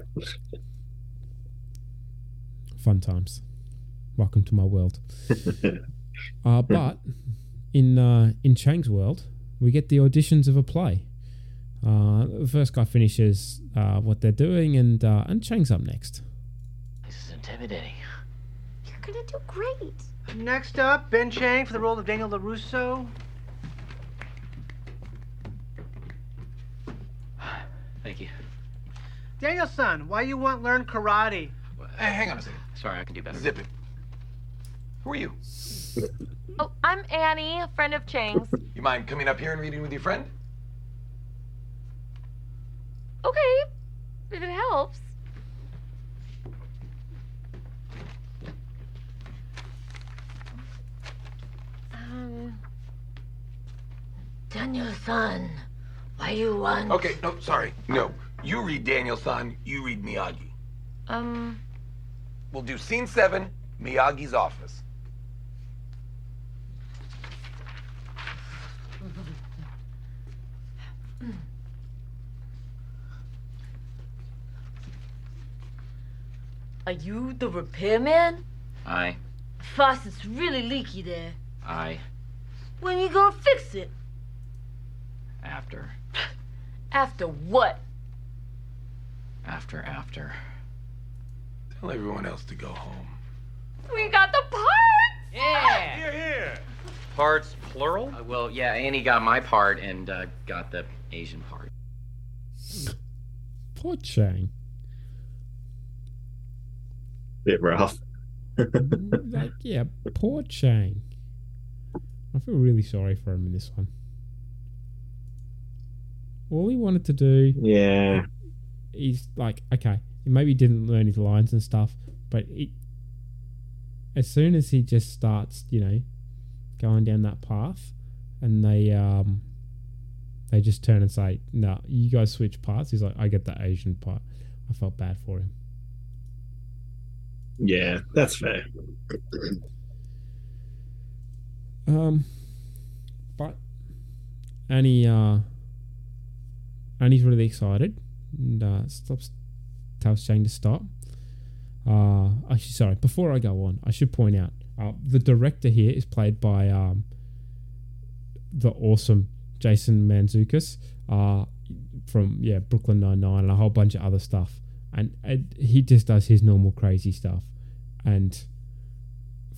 [2.79, 3.41] Fun times.
[4.17, 4.99] Welcome to my world.
[6.45, 6.99] Uh, but
[7.73, 9.23] in uh, in Chang's world,
[9.59, 11.05] we get the auditions of a play.
[11.85, 16.21] Uh, the first guy finishes uh, what they're doing, and uh, and Chang's up next.
[17.05, 17.93] This is intimidating.
[18.85, 19.93] You're gonna do great.
[20.35, 23.05] Next up, Ben Chang for the role of Daniel LaRusso.
[28.01, 28.29] Thank you.
[29.39, 31.49] Daniel-san, why you want learn karate?
[31.97, 32.59] Hey, hang on a second.
[32.75, 33.37] Sorry, I can do better.
[33.37, 33.65] Zip it.
[35.03, 35.33] Who are you?
[36.59, 38.47] Oh, I'm Annie, a friend of Chang's.
[38.73, 40.25] You mind coming up here and reading with your friend?
[43.25, 43.63] Okay,
[44.31, 44.99] if it helps.
[51.93, 52.59] Um,
[54.49, 55.49] Daniel-san,
[56.17, 56.91] why you want?
[56.91, 57.73] Okay, no, sorry.
[57.87, 58.11] No.
[58.43, 60.51] You read Daniel-san, you read Miyagi.
[61.07, 61.59] um,
[62.51, 63.49] We'll do scene seven,
[63.81, 64.82] Miyagi's office.
[76.85, 78.43] Are you the repairman?
[78.85, 79.15] Aye.
[79.75, 81.31] Faucet's really leaky there.
[81.65, 81.99] Aye.
[82.81, 83.89] When you gonna fix it?
[85.41, 85.91] After.
[86.91, 87.79] After what?
[89.45, 90.33] After, after.
[91.79, 93.07] Tell everyone else to go home.
[93.93, 95.33] We got the parts!
[95.33, 95.95] Yeah!
[95.95, 96.53] Here, here.
[97.15, 98.13] Parts plural?
[98.17, 101.69] Uh, well, yeah, Annie got my part and uh, got the Asian part.
[103.75, 104.49] Poor Chang.
[107.43, 107.97] Bit rough.
[108.57, 111.01] like, yeah, poor Chang.
[112.35, 113.87] I feel really sorry for him in this one.
[116.49, 118.25] All he wanted to do, Yeah.
[118.91, 121.91] he's like, okay, he maybe didn't learn his lines and stuff,
[122.29, 122.71] but he,
[124.15, 126.01] as soon as he just starts, you know,
[126.79, 127.93] going down that path,
[128.41, 129.41] and they um,
[130.51, 133.55] they just turn and say, "No, you guys switch parts." He's like, "I get the
[133.59, 134.21] Asian part."
[134.69, 135.49] I felt bad for him.
[137.57, 138.65] Yeah, that's fair.
[141.87, 142.25] Um,
[143.37, 143.55] but
[144.69, 145.39] Annie, uh,
[146.99, 147.99] Annie's really excited
[148.37, 149.31] and uh, stops,
[149.99, 150.83] tells Shane to stop.
[151.87, 152.95] Uh, actually, sorry.
[152.95, 156.69] Before I go on, I should point out uh, the director here is played by
[156.69, 157.03] um,
[158.51, 160.77] the awesome Jason Mantzoukas
[161.09, 161.45] uh,
[162.07, 164.51] from yeah Brooklyn Nine Nine and a whole bunch of other stuff,
[164.93, 167.43] and, and he just does his normal crazy stuff,
[168.05, 168.39] and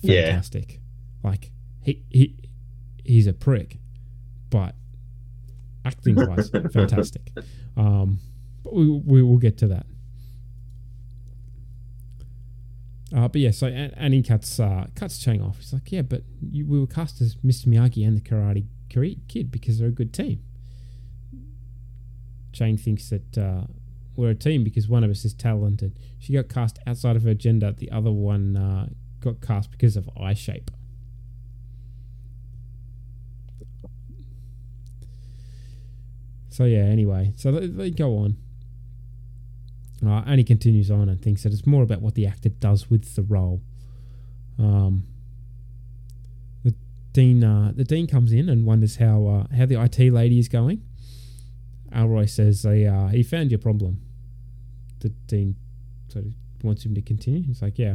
[0.00, 0.26] Yeah.
[0.26, 0.80] fantastic.
[1.22, 2.36] Like he he
[3.04, 3.78] he's a prick,
[4.50, 4.74] but
[5.84, 7.30] acting wise, fantastic.
[7.76, 8.18] Um,
[8.64, 9.86] but we we will get to that.
[13.14, 15.58] Uh, but yeah, so An- Annie cuts uh, cuts Chang off.
[15.58, 17.66] He's like, yeah, but you, we were cast as Mr.
[17.68, 18.66] Miyagi and the Karate
[19.28, 20.42] Kid because they're a good team.
[22.52, 23.66] Chang thinks that uh,
[24.16, 25.98] we're a team because one of us is talented.
[26.18, 27.72] She got cast outside of her gender.
[27.72, 28.88] The other one uh,
[29.20, 30.70] got cast because of eye shape.
[36.48, 38.36] So yeah, anyway, so they, they go on.
[40.04, 42.88] Uh, and he continues on and thinks that it's more about what the actor does
[42.90, 43.60] with the role.
[44.58, 45.04] Um,
[46.64, 46.74] the
[47.12, 50.48] dean, uh, the dean comes in and wonders how uh, how the IT lady is
[50.48, 50.82] going.
[51.94, 54.00] Elroy says they, uh, he found your problem.
[55.00, 55.56] The dean
[56.08, 56.32] sort of
[56.62, 57.42] wants him to continue.
[57.42, 57.94] He's like, yeah.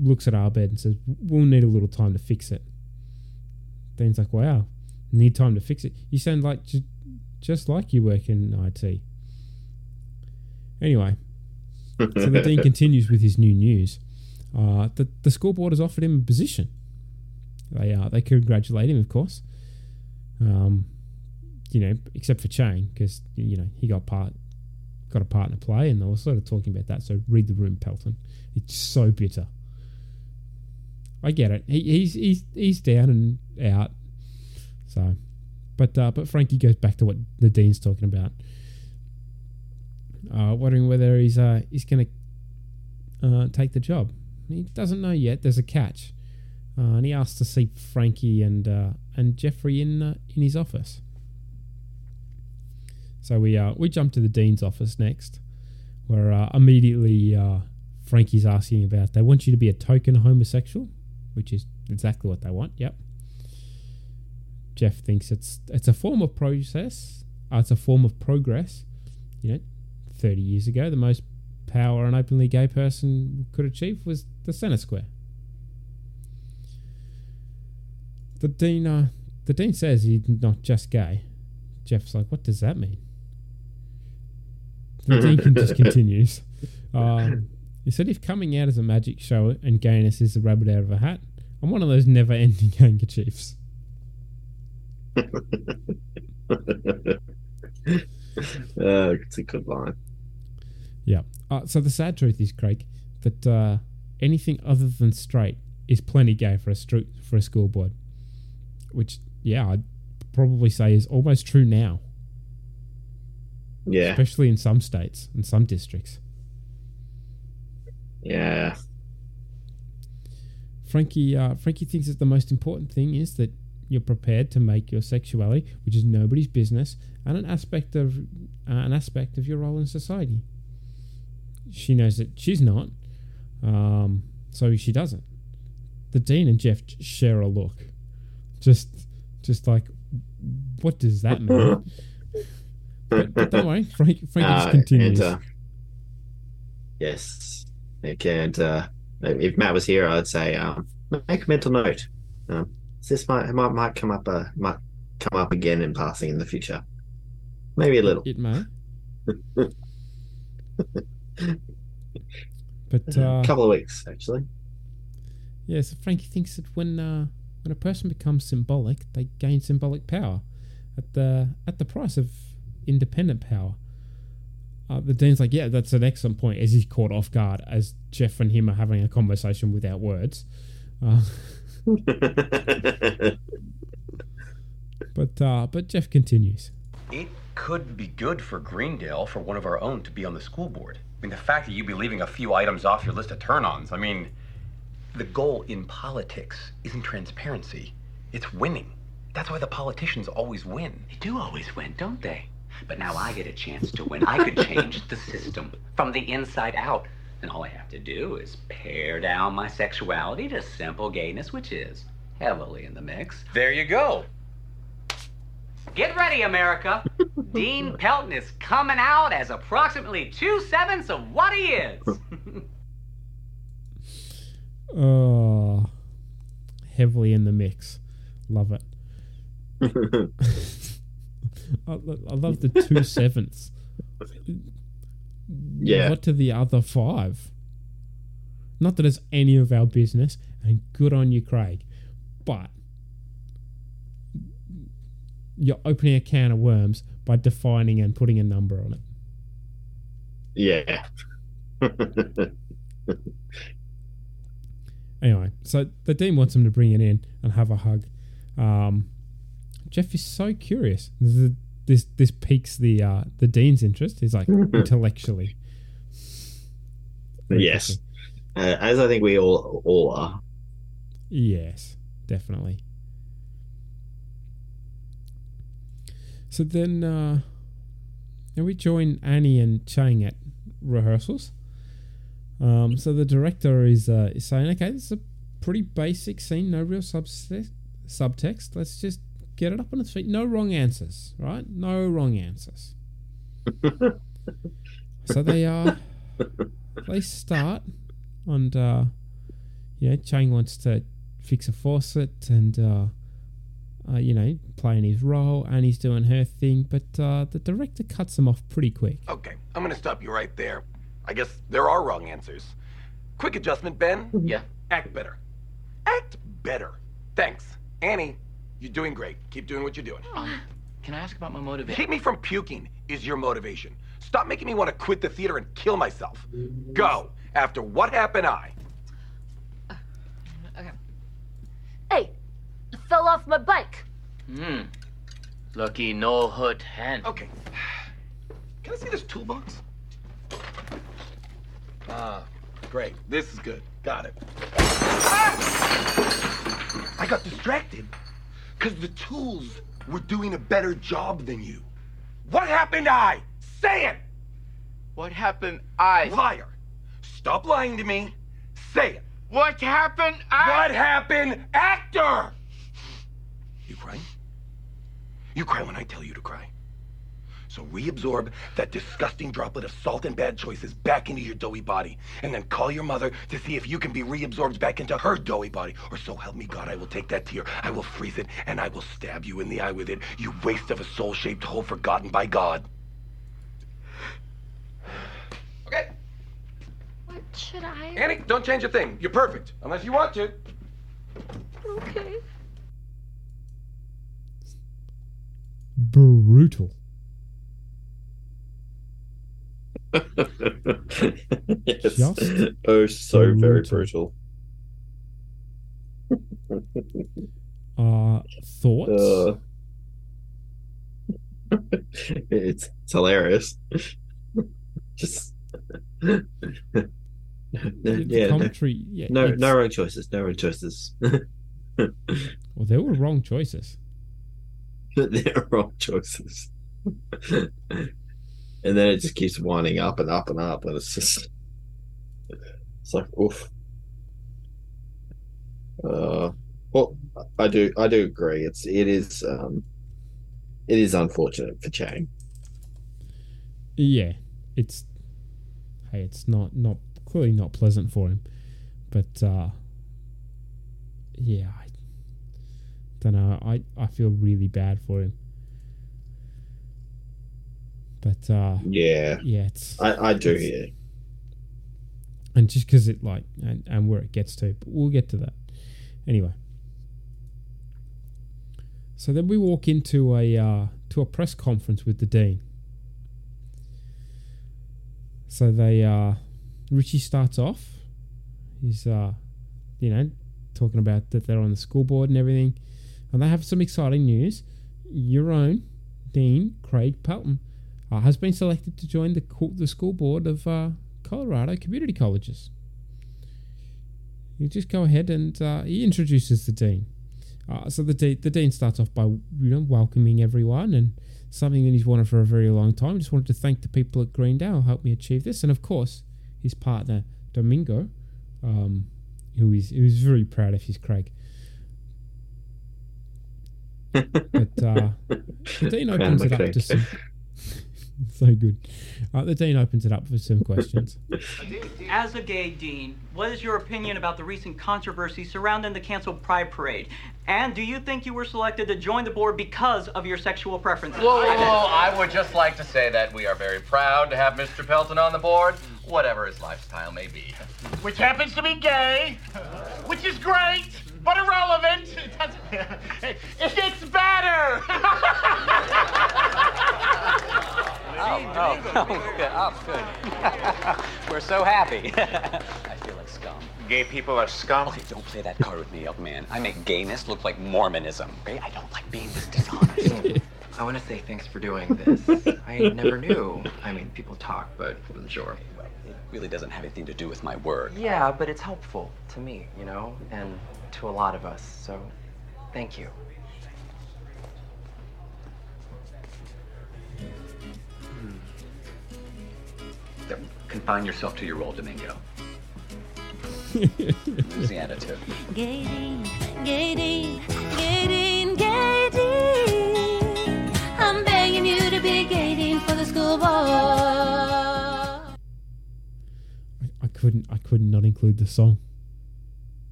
[0.00, 2.62] Looks at Abed and says, we'll need a little time to fix it.
[3.96, 4.66] Dean's like, wow,
[5.12, 5.92] need time to fix it.
[6.10, 6.84] You sound like ju-
[7.40, 9.00] just like you work in IT.
[10.80, 11.16] Anyway,
[11.98, 13.98] so the dean continues with his new news.
[14.56, 16.68] Uh, the the school board has offered him a position.
[17.70, 19.42] They uh, they congratulate him, of course.
[20.40, 20.86] Um,
[21.70, 24.32] you know, except for Chang, because you know he got part
[25.10, 27.02] got a part in a play, and they were sort of talking about that.
[27.02, 28.16] So read the room, Pelton.
[28.54, 29.46] It's so bitter.
[31.22, 31.64] I get it.
[31.66, 33.90] He, he's he's he's down and out.
[34.86, 35.16] So,
[35.76, 38.32] but uh, but Frankie goes back to what the dean's talking about.
[40.32, 42.06] Uh, wondering whether he's uh, he's going
[43.20, 44.12] to uh, take the job.
[44.48, 45.42] He doesn't know yet.
[45.42, 46.12] There's a catch,
[46.76, 51.00] uh, and he asks to see Frankie and uh, and Jeffrey in in his office.
[53.28, 55.40] So we uh, we jump to the dean's office next,
[56.06, 57.58] where uh, immediately uh,
[58.02, 59.12] Frankie's asking about.
[59.12, 60.88] They want you to be a token homosexual,
[61.34, 62.72] which is exactly what they want.
[62.78, 62.94] Yep.
[64.76, 67.24] Jeff thinks it's it's a form of process.
[67.52, 68.86] Uh, it's a form of progress.
[69.42, 69.60] You know,
[70.16, 71.22] thirty years ago, the most
[71.66, 75.04] power an openly gay person could achieve was the Senate Square.
[78.40, 79.08] The dean, uh,
[79.44, 81.24] the dean says he's not just gay.
[81.84, 82.96] Jeff's like, what does that mean?
[85.08, 86.42] The dean can just continues.
[86.94, 87.48] Um,
[87.84, 90.78] he said, if coming out is a magic show and gayness is a rabbit out
[90.78, 91.20] of a hat,
[91.62, 93.56] I'm one of those never-ending handkerchiefs.
[95.16, 95.24] uh,
[98.76, 99.96] it's a good line.
[101.04, 101.22] Yeah.
[101.50, 102.84] Uh, so the sad truth is, Craig,
[103.22, 103.78] that uh,
[104.20, 105.56] anything other than straight
[105.88, 107.92] is plenty gay for a stru- for a school board,
[108.92, 109.84] which yeah, I'd
[110.34, 112.00] probably say is almost true now.
[113.90, 114.10] Yeah.
[114.10, 116.18] Especially in some states and some districts.
[118.22, 118.76] Yeah.
[120.86, 123.52] Frankie uh, Frankie thinks that the most important thing is that
[123.88, 128.22] you're prepared to make your sexuality, which is nobody's business, and an aspect of uh,
[128.66, 130.40] an aspect of your role in society.
[131.70, 132.88] She knows that she's not,
[133.62, 135.22] um, so she doesn't.
[136.12, 137.84] The dean and Jeff share a look,
[138.60, 138.88] just
[139.42, 139.84] just like
[140.80, 141.90] what does that mean?
[143.08, 145.20] but, but don't worry, Frank, just Uh, continues.
[145.20, 145.38] And, uh,
[147.00, 147.66] yes.
[148.04, 148.88] Okay, and uh,
[149.22, 150.86] if Matt was here, I'd say um,
[151.28, 152.06] make a mental note.
[152.48, 152.70] Um,
[153.08, 154.76] this might, might might come up uh, might
[155.18, 156.84] come up again in passing in the future.
[157.76, 158.22] Maybe a little.
[158.26, 158.62] It may.
[162.90, 164.44] But uh, a couple of weeks, actually.
[165.66, 167.26] Yeah, so Frankie thinks that when uh,
[167.62, 170.40] when a person becomes symbolic, they gain symbolic power
[170.96, 172.30] at the at the price of
[172.88, 173.74] independent power.
[174.90, 176.58] Uh, the dean's like, yeah, that's an excellent point.
[176.58, 180.46] As he's caught off guard, as Jeff and him are having a conversation without words.
[181.04, 181.20] Uh,
[185.14, 186.70] but uh, but Jeff continues.
[187.12, 190.40] It could be good for Greendale for one of our own to be on the
[190.40, 190.98] school board.
[191.18, 193.38] I mean, the fact that you'd be leaving a few items off your list of
[193.40, 194.30] turn ons, I mean,
[195.14, 197.94] the goal in politics isn't transparency,
[198.32, 198.92] it's winning.
[199.34, 201.04] That's why the politicians always win.
[201.10, 202.48] They do always win, don't they?
[202.86, 204.24] But now I get a chance to win.
[204.24, 207.06] I could change the system from the inside out.
[207.42, 211.72] And all I have to do is pare down my sexuality to simple gayness, which
[211.72, 212.04] is
[212.40, 213.44] heavily in the mix.
[213.54, 214.24] There you go.
[215.94, 217.04] Get ready, America.
[217.52, 222.02] Dean Pelton is coming out as approximately two sevenths of what he is.
[224.96, 225.90] Oh,
[226.96, 227.98] heavily in the mix.
[228.48, 228.82] Love it.
[231.86, 233.72] I, I love the two sevenths.
[235.78, 236.10] Yeah.
[236.10, 237.50] What to the other five?
[238.80, 241.84] Not that it's any of our business, and good on you, Craig.
[242.44, 242.70] But
[245.56, 249.00] you're opening a can of worms by defining and putting a number on it.
[250.54, 251.06] Yeah.
[255.20, 258.04] Anyway, so the dean wants him to bring it in and have a hug.
[258.56, 259.10] Um,
[259.90, 261.10] Jeff is so curious.
[261.20, 261.50] This is-
[261.86, 264.20] this this piques the uh, the dean's interest.
[264.20, 265.56] He's like intellectually.
[267.48, 267.96] Very yes.
[268.54, 270.42] Uh, as I think we all all are.
[271.30, 271.96] Yes,
[272.26, 272.80] definitely.
[276.50, 277.40] So then, uh,
[278.54, 280.34] then we join Annie and Chang at
[280.82, 281.52] rehearsals.
[282.60, 285.18] Um, so the director is uh, is saying, okay, this is a
[285.60, 287.70] pretty basic scene, no real subtext.
[288.06, 288.74] Subtext.
[288.74, 289.20] Let's just
[289.58, 290.26] get it up on its feet.
[290.26, 291.64] No wrong answers, right?
[291.68, 292.94] No wrong answers.
[295.26, 295.96] so they uh
[297.06, 297.82] they start
[298.46, 299.04] and uh
[299.98, 301.02] you know Chang wants to
[301.42, 303.06] fix a faucet and uh,
[304.10, 308.02] uh you know playing his role and he's doing her thing but uh the director
[308.04, 310.84] cuts him off pretty quick Okay, I'm gonna stop you right there.
[311.26, 312.64] I guess there are wrong answers.
[313.36, 314.30] Quick adjustment, Ben.
[314.44, 314.62] Yeah.
[314.90, 315.36] Act better.
[316.06, 316.92] Act better.
[317.36, 317.76] Thanks.
[318.00, 318.38] Annie,
[318.80, 319.36] you're doing great.
[319.50, 320.22] Keep doing what you're doing.
[321.02, 322.00] Can I ask about my motivation?
[322.00, 323.96] Keep me from puking is your motivation.
[324.20, 326.46] Stop making me want to quit the theater and kill myself.
[326.92, 327.30] Go.
[327.54, 328.72] After what happened, I.
[330.78, 330.90] Okay.
[332.10, 332.30] Hey,
[332.92, 334.04] I fell off my bike.
[334.46, 334.82] Hmm.
[335.74, 337.24] Lucky no hurt hand.
[337.26, 337.48] Okay.
[338.82, 339.78] Can I see this toolbox?
[342.08, 342.44] Ah,
[342.90, 343.14] great.
[343.28, 343.82] This is good.
[344.02, 344.34] Got it.
[344.78, 345.78] Ah!
[347.18, 348.06] I got distracted
[348.78, 351.82] because the tools were doing a better job than you.
[352.50, 353.42] What happened, I?
[353.80, 354.16] Say it!
[355.14, 355.80] What happened?
[355.98, 356.24] I.
[356.28, 356.68] Liar.
[357.22, 358.34] Stop lying to me.
[358.94, 359.22] Say it.
[359.50, 360.36] What happened?
[360.50, 360.82] I.
[360.82, 362.52] What happened, actor?
[363.86, 364.18] You cry?
[365.54, 366.68] You cry when I tell you to cry.
[367.78, 372.18] So reabsorb that disgusting droplet of salt and bad choices back into your doughy body,
[372.42, 375.36] and then call your mother to see if you can be reabsorbed back into her
[375.36, 375.94] doughy body.
[376.10, 378.80] Or so help me God, I will take that tear, I will freeze it, and
[378.80, 381.84] I will stab you in the eye with it, you waste of a soul-shaped hole
[381.84, 382.84] forgotten by God.
[385.86, 386.08] Okay,
[387.26, 388.06] What should I?
[388.16, 389.18] Annie, don't change a thing.
[389.20, 390.50] You're perfect, unless you want to.
[391.88, 392.40] Okay.
[395.98, 396.97] brutal
[401.86, 402.16] yes.
[402.16, 402.42] Just
[402.86, 404.34] oh, so very brutal.
[406.70, 407.24] brutal.
[407.98, 409.56] uh thoughts Uh,
[412.50, 413.78] it's, it's hilarious.
[415.16, 415.54] Just
[416.20, 416.46] the
[418.02, 420.30] yeah, no, commentary yeah no, no wrong choices.
[420.32, 421.14] No wrong choices.
[421.20, 422.10] well
[422.76, 423.98] there were wrong choices
[425.16, 426.70] They're wrong choices.
[428.88, 431.48] And then it just keeps winding up and up and up, and it's just
[433.02, 433.68] it's like oof.
[436.02, 436.50] Uh,
[436.92, 437.16] well,
[437.58, 438.62] I do I do agree.
[438.64, 439.84] It's it is um,
[440.86, 442.28] it is unfortunate for Chang.
[443.96, 444.32] Yeah,
[444.74, 445.04] it's
[446.10, 448.40] hey, it's not not clearly not pleasant for him,
[449.10, 449.68] but uh,
[451.34, 451.88] yeah, I
[453.20, 453.58] don't know.
[453.60, 455.37] I I feel really bad for him,
[458.20, 460.86] but uh, Yeah, yeah, it's I, I do it's- hear.
[462.54, 465.36] and just because it like and, and where it gets to, but we'll get to
[465.38, 465.52] that
[466.26, 466.52] anyway.
[469.16, 472.60] So then we walk into a uh, to a press conference with the dean.
[475.48, 476.34] So they uh,
[476.90, 477.84] Richie starts off.
[478.80, 479.32] He's uh,
[479.98, 480.30] you know
[480.74, 482.78] talking about that they're on the school board and everything,
[483.32, 484.62] and they have some exciting news.
[485.10, 485.82] Your own
[486.32, 487.58] dean Craig Pelton
[488.10, 490.90] uh, has been selected to join the co- the school board of uh,
[491.22, 492.70] Colorado Community Colleges.
[494.58, 497.06] You just go ahead and uh, he introduces the dean.
[497.68, 501.12] Uh, so the de- the dean starts off by you know welcoming everyone and
[501.50, 503.18] something that he's wanted for a very long time.
[503.18, 505.82] Just wanted to thank the people at Greendale who helped me achieve this, and of
[505.82, 506.22] course
[506.62, 508.08] his partner Domingo,
[508.62, 509.06] um,
[509.58, 511.30] who is who is very proud of his Craig.
[514.12, 517.04] but uh, the dean opens it up to some.
[518.34, 518.76] so good.
[519.32, 521.18] Uh, the dean opens it up for some questions.
[522.10, 526.42] As a gay dean, what is your opinion about the recent controversy surrounding the canceled
[526.42, 527.08] Pride Parade?
[527.46, 530.78] And do you think you were selected to join the board because of your sexual
[530.78, 531.20] preferences?
[531.22, 531.86] Whoa, whoa, whoa.
[531.88, 534.86] I would just like to say that we are very proud to have Mr.
[534.86, 537.54] Pelton on the board, whatever his lifestyle may be.
[538.02, 539.38] Which happens to be gay,
[540.06, 540.90] which is great,
[541.24, 542.16] but irrelevant.
[542.28, 542.98] It doesn't.
[543.60, 544.82] It gets better.
[548.20, 549.04] Oh, oh, oh,
[549.36, 549.50] good.
[549.52, 551.04] Oh, good.
[551.32, 552.12] We're so happy.
[552.16, 553.56] I feel like scum.
[553.88, 554.88] Gay people are scum.
[554.88, 556.46] Okay, don't play that card with me, young man.
[556.50, 558.30] I make gayness look like Mormonism.
[558.42, 558.58] Okay?
[558.58, 560.42] I don't like being this dishonest.
[560.78, 562.48] I want to say thanks for doing this.
[562.66, 563.62] I never knew.
[563.82, 565.56] I mean, people talk, but wasn't sure.
[566.06, 567.92] It really doesn't have anything to do with my work.
[567.96, 570.58] Yeah, but it's helpful to me, you know, and
[570.92, 571.62] to a lot of us.
[571.82, 572.00] So,
[572.72, 573.08] thank you.
[580.68, 582.16] Confine yourself to your role, Domingo.
[583.74, 585.18] Lose the attitude.
[585.54, 586.22] Gating,
[586.64, 587.40] gating,
[587.76, 589.16] gating, gating.
[590.98, 593.48] I'm begging you to be gating for the school board.
[597.02, 598.78] I couldn't I could not not include the song.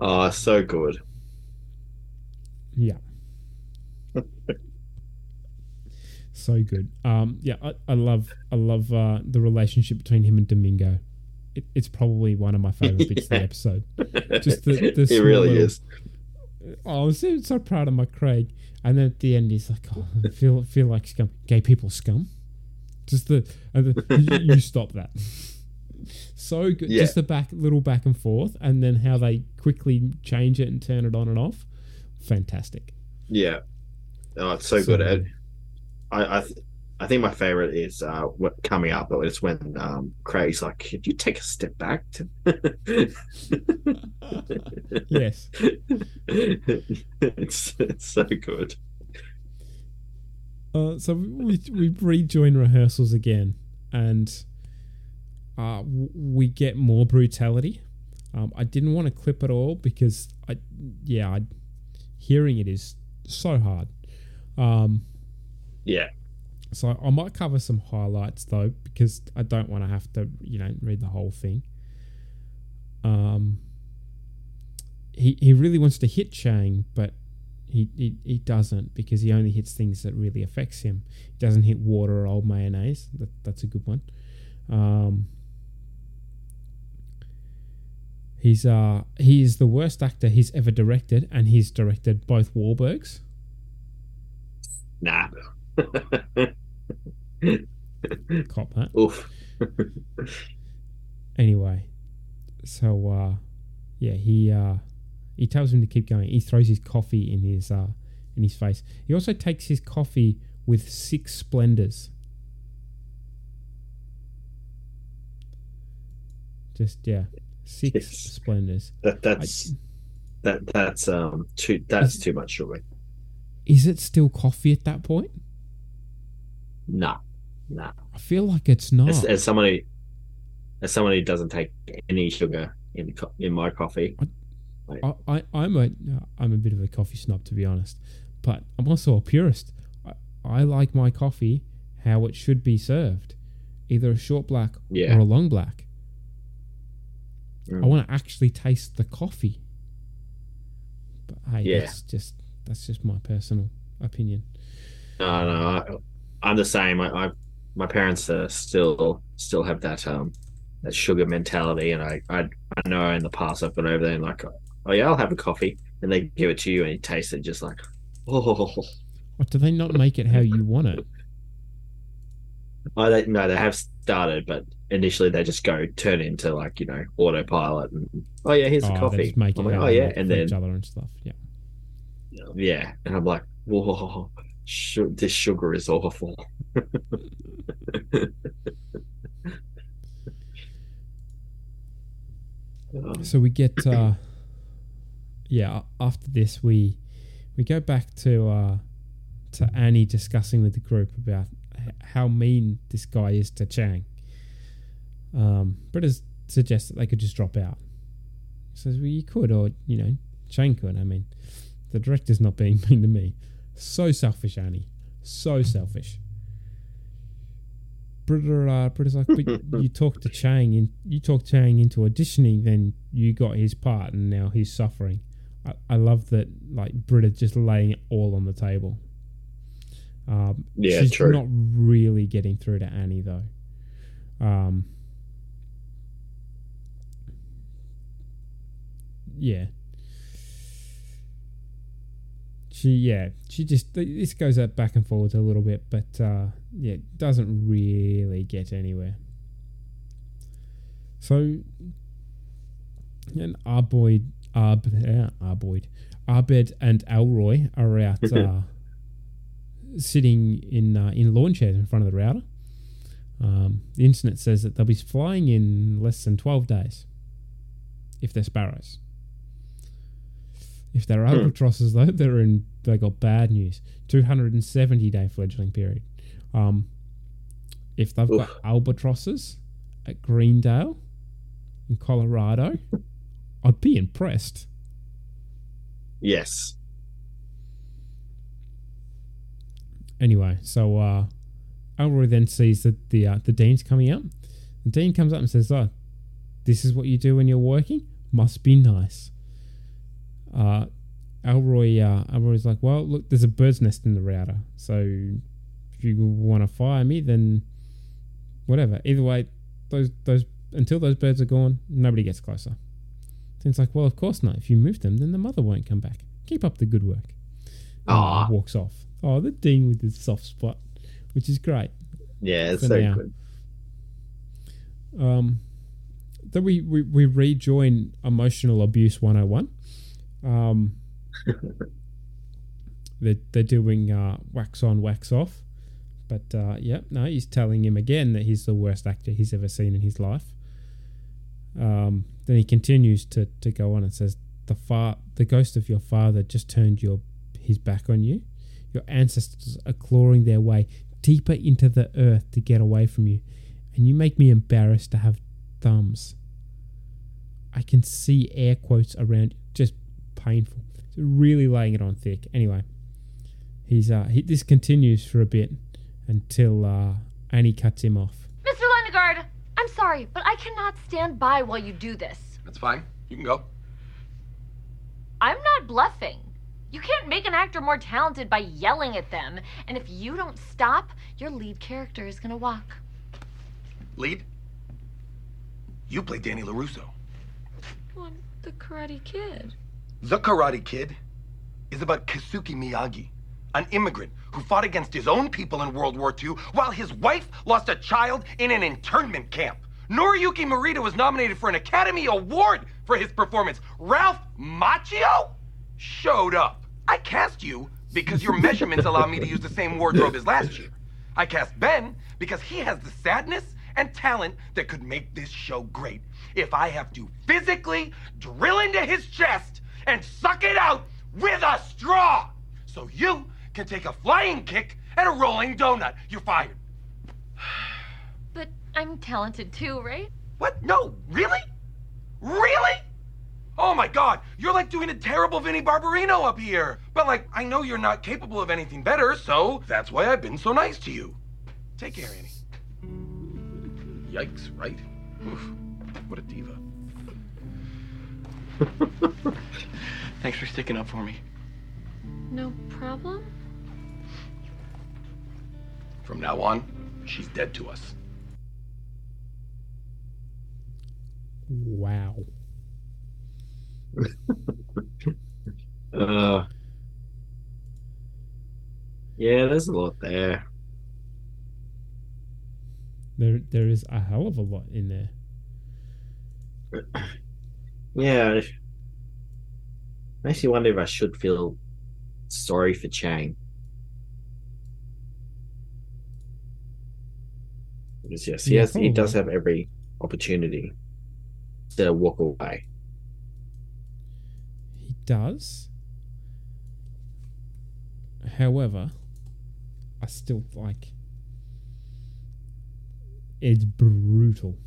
[0.00, 1.02] Oh, so good.
[2.74, 2.98] Yeah.
[6.40, 6.90] so good.
[7.04, 10.98] Um, yeah, I, I love I love uh, the relationship between him and Domingo.
[11.54, 13.84] It, it's probably one of my favorite bits of the episode.
[14.42, 15.80] Just the, the It really little- is.
[16.84, 18.52] Oh, I was so, so proud of my Craig.
[18.84, 21.30] And then at the end, he's like, "Oh, I feel feel like scum.
[21.46, 22.28] Gay people scum."
[23.06, 24.16] Just the, and the
[24.46, 25.10] you, you stop that.
[26.34, 26.90] so good.
[26.90, 27.02] Yeah.
[27.02, 30.80] Just the back little back and forth, and then how they quickly change it and
[30.80, 31.66] turn it on and off.
[32.20, 32.94] Fantastic.
[33.28, 33.60] Yeah.
[34.36, 35.00] Oh, it's so, So good.
[35.24, 35.32] good.
[36.10, 36.58] I I, th-
[36.98, 40.78] I think my favorite is uh what coming up, but it's when um Craig's like,
[40.78, 42.28] "Could you take a step back?" To...
[45.08, 45.48] Yes.
[46.28, 48.76] it's, it's so good.
[50.74, 53.56] Uh, so we we rejoin rehearsals again,
[53.92, 54.44] and
[55.58, 57.80] uh, we get more brutality.
[58.32, 60.58] Um, I didn't want to clip it all because I,
[61.04, 61.42] yeah, I,
[62.18, 62.94] hearing it is
[63.26, 63.88] so hard.
[64.56, 65.02] Um,
[65.90, 66.10] yeah.
[66.72, 70.58] So I might cover some highlights though because I don't want to have to you
[70.58, 71.62] know read the whole thing.
[73.02, 73.58] Um,
[75.12, 77.14] he he really wants to hit Chang, but
[77.66, 81.02] he, he he doesn't because he only hits things that really affects him.
[81.08, 83.08] He doesn't hit water or old mayonnaise.
[83.18, 84.02] That that's a good one.
[84.68, 85.26] Um,
[88.38, 93.20] he's uh he is the worst actor he's ever directed, and he's directed both Wahlbergs.
[95.00, 95.28] Nah.
[98.48, 98.90] Cop that.
[98.98, 99.30] Oof.
[101.38, 101.86] anyway,
[102.64, 103.34] so uh,
[103.98, 104.74] yeah, he uh,
[105.36, 106.28] he tells him to keep going.
[106.28, 107.88] He throws his coffee in his uh,
[108.36, 108.82] in his face.
[109.06, 112.10] He also takes his coffee with six Splendas.
[116.76, 117.24] Just yeah,
[117.64, 118.92] six Splendas.
[119.02, 119.74] That that's
[120.42, 122.82] that that's um too that's too much sugar.
[123.66, 125.30] Is it still coffee at that point?
[126.92, 127.18] Nah,
[127.68, 127.92] nah.
[128.14, 129.08] I feel like it's not.
[129.10, 129.86] As, as somebody,
[130.82, 131.72] as somebody who doesn't take
[132.08, 134.16] any sugar in co- in my coffee,
[135.02, 135.90] I, I, I'm a
[136.38, 137.98] I'm a bit of a coffee snob to be honest,
[138.42, 139.72] but I'm also a purist.
[140.04, 140.12] I,
[140.44, 141.62] I like my coffee
[142.04, 143.34] how it should be served,
[143.88, 145.14] either a short black Yeah.
[145.14, 145.84] or a long black.
[147.68, 147.84] Mm.
[147.84, 149.60] I want to actually taste the coffee.
[151.26, 151.80] But hey, Yeah.
[151.80, 152.34] that's just
[152.64, 153.70] that's just my personal
[154.00, 154.42] opinion.
[155.20, 155.96] No, no, I,
[156.50, 157.00] I'm the same.
[157.00, 157.30] I, I
[157.76, 160.32] my parents uh, still still have that um
[160.82, 164.14] that sugar mentality, and I, I I know in the past I've gone over there
[164.14, 164.44] and like,
[164.86, 167.32] oh yeah, I'll have a coffee, and they give it to you, and you taste
[167.32, 167.78] it just like,
[168.28, 168.74] oh,
[169.48, 171.06] do they not make it how you want it?
[172.96, 176.86] oh they, no, they have started, but initially they just go turn into like you
[176.86, 178.08] know autopilot, and
[178.44, 179.32] oh yeah, here's Oh, the coffee.
[179.36, 181.10] make it I'm like, oh yeah, and then each other and stuff.
[181.22, 181.32] Yeah.
[182.56, 184.30] yeah, and I'm like, whoa,
[184.96, 186.36] this sugar is awful.
[193.22, 194.14] So we get uh
[195.48, 196.98] yeah, after this we
[197.56, 198.78] we go back to uh
[199.52, 201.46] to Annie discussing with the group about
[202.02, 204.04] how mean this guy is to Chang.
[205.36, 206.14] Um Britta
[206.48, 207.78] suggests that they could just drop out.
[208.74, 210.16] Says well you could or you know,
[210.48, 211.26] Chang could, I mean.
[211.92, 213.34] The director's not being mean to me.
[213.80, 214.88] So selfish, Annie.
[215.22, 216.18] So selfish.
[218.26, 222.92] Britta, Britta's like, but you talked to Chang, in, you talked Chang into auditioning, then
[223.12, 225.20] you got his part, and now he's suffering.
[225.66, 228.98] I, I love that, like Britta just laying it all on the table.
[230.28, 231.32] Um, Yeah, she's true.
[231.32, 233.42] not really getting through to Annie though.
[234.40, 234.84] Um,
[239.36, 239.64] yeah.
[242.80, 246.46] She yeah she just this goes up back and forwards a little bit, but uh,
[246.72, 249.16] yeah doesn't really get anywhere.
[251.18, 251.58] So,
[253.34, 255.84] and Arboid, Arb, uh, Arboid,
[256.26, 258.62] Abed and Elroy are out uh,
[259.98, 262.42] sitting in uh, in lawn chairs in front of the router.
[263.42, 267.04] Um, the internet says that they'll be flying in less than twelve days
[268.22, 268.98] if they're sparrows.
[270.94, 271.34] If they're Hmm.
[271.34, 272.64] albatrosses, though, they're in.
[272.82, 273.80] They got bad news.
[274.08, 276.02] Two hundred and seventy day fledgling period.
[276.54, 276.88] Um,
[277.96, 279.58] if they've got albatrosses
[280.06, 280.96] at Greendale
[281.88, 282.78] in Colorado,
[283.64, 284.66] I'd be impressed.
[286.20, 286.74] Yes.
[290.20, 291.26] Anyway, so uh,
[291.98, 294.22] Elroy then sees that the uh, the dean's coming up.
[294.84, 295.90] The dean comes up and says, "Oh,
[296.64, 298.06] this is what you do when you're working.
[298.32, 299.30] Must be nice."
[300.54, 300.86] Uh,
[301.44, 304.58] Elroy, uh, Elroy's like, "Well, look, there's a bird's nest in the router.
[304.76, 304.98] So
[305.94, 307.62] if you want to fire me, then
[308.66, 309.00] whatever.
[309.04, 309.46] Either way,
[309.88, 312.76] those those until those birds are gone, nobody gets closer."
[313.62, 314.56] Dean's like, "Well, of course not.
[314.56, 316.20] If you move them, then the mother won't come back.
[316.46, 317.34] Keep up the good work."
[318.06, 319.04] Uh, walks off.
[319.22, 320.78] Oh, the dean with his soft spot,
[321.34, 321.90] which is great.
[322.40, 323.14] Yeah, it's for so now.
[323.14, 323.34] good.
[325.18, 325.60] Um,
[326.42, 329.68] then we, we, we rejoin Emotional Abuse 101.
[330.42, 330.96] Um,
[333.20, 335.58] they're, they're doing uh, wax on, wax off.
[336.28, 339.68] But uh, yeah, no, he's telling him again that he's the worst actor he's ever
[339.68, 340.44] seen in his life.
[341.78, 344.36] Um, then he continues to, to go on and says,
[344.70, 347.20] the far the ghost of your father just turned your
[347.58, 348.42] his back on you.
[348.92, 350.86] Your ancestors are clawing their way
[351.22, 353.40] deeper into the earth to get away from you,
[353.96, 355.40] and you make me embarrassed to have
[355.80, 356.36] thumbs.
[357.74, 359.94] I can see air quotes around, just
[360.36, 360.82] painful.
[361.20, 362.46] So really laying it on thick.
[362.54, 362.82] Anyway,
[363.84, 365.70] he's uh, he, this continues for a bit
[366.26, 367.14] until uh,
[367.50, 368.48] Annie cuts him off.
[368.64, 368.84] Mr.
[368.88, 369.44] Lendegaard,
[369.76, 372.58] I'm sorry, but I cannot stand by while you do this.
[372.64, 373.04] That's fine.
[373.28, 373.64] You can go.
[375.42, 376.38] I'm not bluffing.
[376.90, 380.56] You can't make an actor more talented by yelling at them, and if you don't
[380.56, 382.96] stop, your lead character is gonna walk.
[384.16, 384.42] Lead.
[386.08, 387.04] You play Danny LaRusso.
[388.18, 389.74] I'm the Karate Kid.
[390.22, 391.16] The Karate Kid
[391.90, 393.30] is about Kesuke Miyagi,
[393.74, 397.48] an immigrant who fought against his own people in World War II while his wife
[397.64, 399.78] lost a child in an internment camp.
[400.10, 403.80] Noriyuki Morita was nominated for an Academy Award for his performance.
[403.98, 405.52] Ralph Macchio
[405.96, 406.84] showed up.
[407.08, 410.78] I cast you because your measurements allow me to use the same wardrobe as last
[410.78, 410.90] year.
[411.34, 413.64] I cast Ben because he has the sadness
[413.96, 416.20] and talent that could make this show great.
[416.54, 421.80] If I have to physically drill into his chest and suck it out with a
[421.88, 422.50] straw,
[422.86, 423.44] so you
[423.74, 426.14] can take a flying kick at a rolling donut.
[426.28, 426.76] You're fired.
[428.52, 430.28] But I'm talented too, right?
[430.58, 430.82] What?
[430.82, 431.60] No, really?
[432.40, 432.98] Really?
[433.78, 436.98] Oh my god, you're like doing a terrible Vinnie Barbarino up here.
[437.14, 440.58] But like, I know you're not capable of anything better, so that's why I've been
[440.58, 441.34] so nice to you.
[441.96, 442.48] Take care, Annie.
[444.30, 444.98] Yikes, right?
[445.46, 445.72] Oof,
[446.28, 446.76] what a diva.
[450.42, 451.36] Thanks for sticking up for me.
[452.50, 453.44] No problem.
[456.22, 458.14] From now on, she's dead to us.
[461.68, 462.36] Wow.
[466.12, 466.64] Uh,
[469.36, 470.66] yeah, there's a lot there.
[473.38, 475.30] There, there is a hell of a lot in there.
[478.14, 478.60] Yeah.
[480.42, 481.76] Makes you wonder if I should feel
[482.48, 483.56] sorry for Chang.
[488.22, 489.88] Because yes, he has, he does have every
[490.20, 490.92] opportunity
[491.96, 492.86] to walk away.
[494.96, 495.88] He does.
[498.56, 499.10] However,
[500.22, 501.12] I still like.
[503.60, 504.78] It's brutal.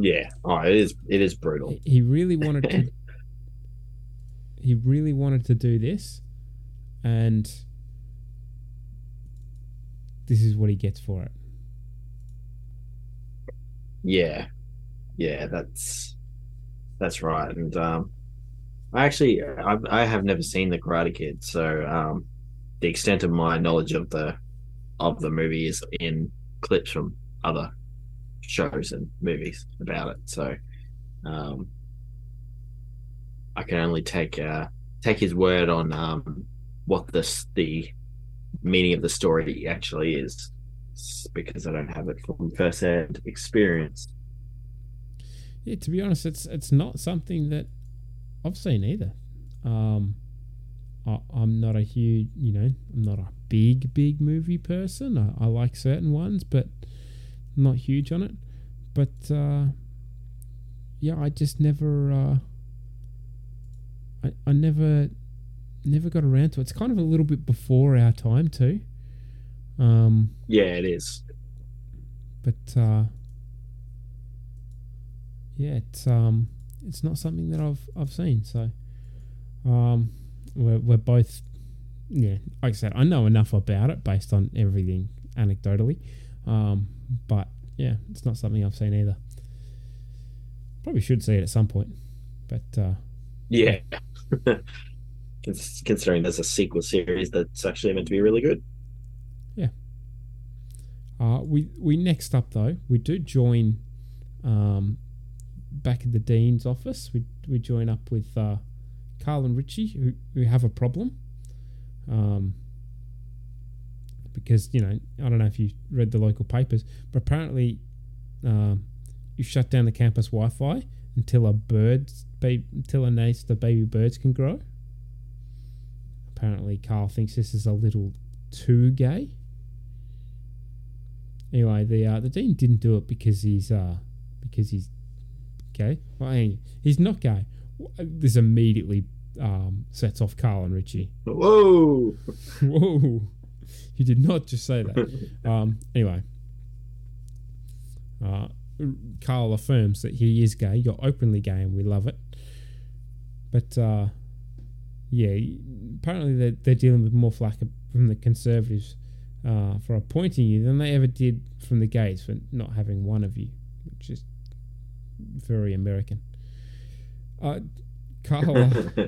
[0.00, 0.28] Yeah.
[0.44, 0.94] Oh, it is.
[1.08, 1.74] It is brutal.
[1.84, 2.88] He really wanted to.
[4.56, 6.22] he really wanted to do this,
[7.02, 7.44] and
[10.26, 11.32] this is what he gets for it.
[14.04, 14.46] Yeah,
[15.16, 16.16] yeah, that's
[17.00, 17.54] that's right.
[17.56, 18.12] And um,
[18.92, 22.24] I actually I, I have never seen the Karate Kid, so um,
[22.80, 24.36] the extent of my knowledge of the
[25.00, 26.30] of the movie is in
[26.60, 27.72] clips from other
[28.48, 30.16] shows and movies about it.
[30.24, 30.56] So
[31.24, 31.68] um,
[33.54, 34.68] I can only take uh,
[35.02, 36.44] take his word on um,
[36.86, 37.88] what this the
[38.62, 40.50] meaning of the story actually is
[41.32, 44.08] because I don't have it from first hand experience.
[45.64, 47.66] Yeah, to be honest, it's it's not something that
[48.44, 49.12] I've seen either.
[49.64, 50.14] Um,
[51.06, 55.18] I, I'm not a huge, you know, I'm not a big big movie person.
[55.18, 56.68] I, I like certain ones, but
[57.58, 58.32] not huge on it.
[58.94, 59.66] But uh,
[61.00, 62.36] yeah, I just never, uh,
[64.24, 65.08] I I never,
[65.84, 66.62] never got around to it.
[66.62, 68.80] It's kind of a little bit before our time too.
[69.78, 71.22] Um, Yeah, it is.
[72.42, 73.04] but uh,
[75.56, 76.48] yeah, it's um,
[76.86, 78.44] it's not something that I've I've seen.
[78.44, 78.70] So,
[79.64, 80.12] um,
[80.54, 81.42] we're we're both,
[82.08, 85.98] yeah, like I said, I know enough about it based on everything anecdotally,
[86.48, 86.88] um,
[87.26, 89.16] but yeah, it's not something I've seen either.
[90.82, 91.88] Probably should see it at some point,
[92.48, 92.94] but uh,
[93.48, 93.78] Yeah.
[95.84, 98.62] Considering there's a sequel series that's actually meant to be really good.
[99.54, 99.68] Yeah.
[101.20, 103.78] Uh, we we next up though we do join
[104.44, 104.98] um,
[105.70, 107.10] back in the dean's office.
[107.12, 108.56] We we join up with uh,
[109.22, 111.16] Carl and Richie who, who have a problem.
[112.10, 112.54] Um,
[114.42, 117.78] because you know I don't know if you read the local papers, but apparently
[118.44, 118.84] um,
[119.36, 120.86] you shut down the campus Wi-Fi
[121.16, 124.60] until a birds ba- until a nest of baby birds can grow.
[126.36, 128.12] Apparently, Carl thinks this is a little
[128.50, 129.30] too gay.
[131.52, 133.96] Anyway, the uh, the dean didn't do it because he's uh
[134.40, 134.88] because he's
[135.72, 135.98] gay.
[136.18, 137.46] Well, hang he's not gay.
[137.96, 139.04] This immediately
[139.40, 141.10] um, sets off Carl and Richie.
[141.24, 142.16] Whoa!
[142.62, 143.22] Whoa!
[143.98, 145.30] You did not just say that.
[145.44, 146.22] um, anyway,
[148.24, 148.46] uh,
[149.20, 150.76] Carl affirms that he is gay.
[150.76, 152.16] You're openly gay, and we love it.
[153.50, 154.06] But uh,
[155.10, 155.36] yeah,
[156.00, 157.54] apparently they're, they're dealing with more flack
[157.90, 158.94] from the conservatives
[159.46, 163.24] uh, for appointing you than they ever did from the gays for not having one
[163.24, 163.48] of you,
[163.90, 164.22] which is
[165.18, 166.20] very American.
[167.42, 167.60] Uh,
[168.22, 168.70] Carl, uh,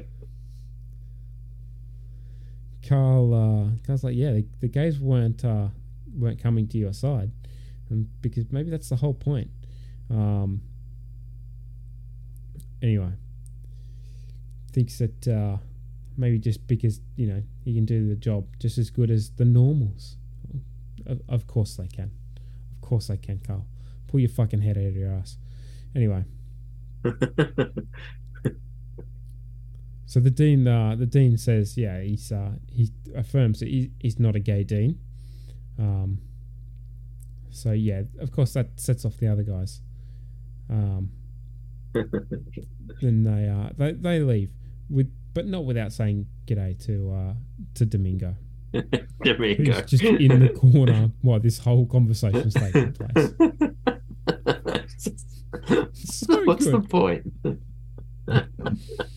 [2.90, 5.68] Carl, uh, Carl's like, yeah, the, the gays weren't uh,
[6.12, 7.30] weren't coming to your side,
[7.88, 9.48] and because maybe that's the whole point.
[10.10, 10.60] Um,
[12.82, 13.12] anyway,
[14.72, 15.58] thinks that uh,
[16.16, 19.44] maybe just because you know he can do the job just as good as the
[19.44, 20.16] normals.
[21.06, 22.10] Of, of course they can.
[22.74, 23.66] Of course they can, Carl.
[24.08, 25.38] Pull your fucking head out of your ass.
[25.94, 26.24] Anyway.
[30.10, 34.18] So the dean, uh, the dean says, yeah, he's uh, he affirms that he, he's
[34.18, 34.98] not a gay dean.
[35.78, 36.18] Um,
[37.50, 39.82] so yeah, of course that sets off the other guys.
[40.68, 41.10] Um,
[41.94, 44.50] then they uh, they they leave
[44.88, 47.34] with, but not without saying g'day to uh,
[47.74, 48.34] to Domingo.
[49.22, 49.74] Domingo.
[49.74, 53.32] Who's just in the corner while this whole conversation's taking place.
[55.94, 57.60] So What's the good.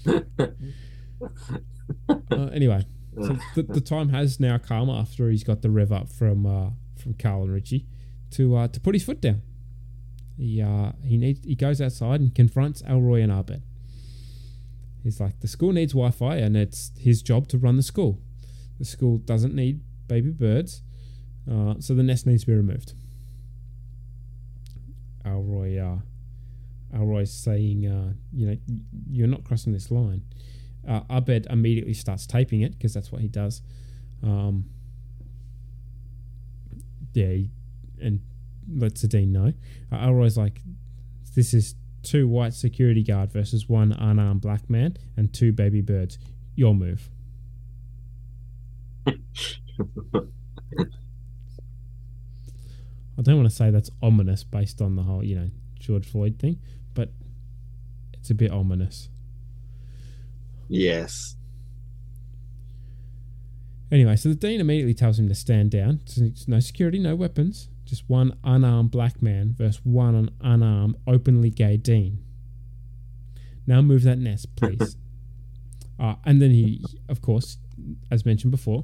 [2.36, 2.54] point?
[2.56, 6.46] anyway, so the, the time has now come after he's got the rev up from
[6.46, 6.70] uh,
[7.02, 7.86] from Carl and Richie
[8.32, 9.42] to uh, to put his foot down.
[10.38, 13.64] He uh, he needs he goes outside and confronts Elroy and Abed.
[15.04, 18.22] He's like, the school needs Wi-Fi, and it's his job to run the school.
[18.80, 20.82] The school doesn't need baby birds,
[21.50, 22.94] uh, so the nest needs to be removed.
[25.26, 25.98] Elroy, uh,
[26.94, 28.58] Elroy's saying, uh, you know,
[29.10, 30.24] you're not crossing this line.
[30.88, 33.62] Uh, Abed immediately starts taping it because that's what he does.
[34.22, 34.66] Um,
[37.14, 37.50] yeah, he,
[38.02, 38.20] and
[38.72, 39.54] lets dean know.
[39.92, 40.62] Uh, Elroy's like,
[41.36, 46.18] this is two white security guard versus one unarmed black man and two baby birds.
[46.56, 47.10] Your move.
[53.18, 56.40] I don't want to say that's ominous based on the whole, you know, George Floyd
[56.40, 56.60] thing,
[56.94, 57.12] but
[58.14, 59.10] it's a bit ominous.
[60.70, 61.36] Yes.
[63.94, 66.00] Anyway, so the dean immediately tells him to stand down.
[66.18, 67.70] It's no security, no weapons.
[67.86, 72.18] Just one unarmed black man versus one unarmed, openly gay dean.
[73.68, 74.96] Now move that nest, please.
[76.00, 77.60] uh, and then he, of course,
[78.10, 78.84] as mentioned before,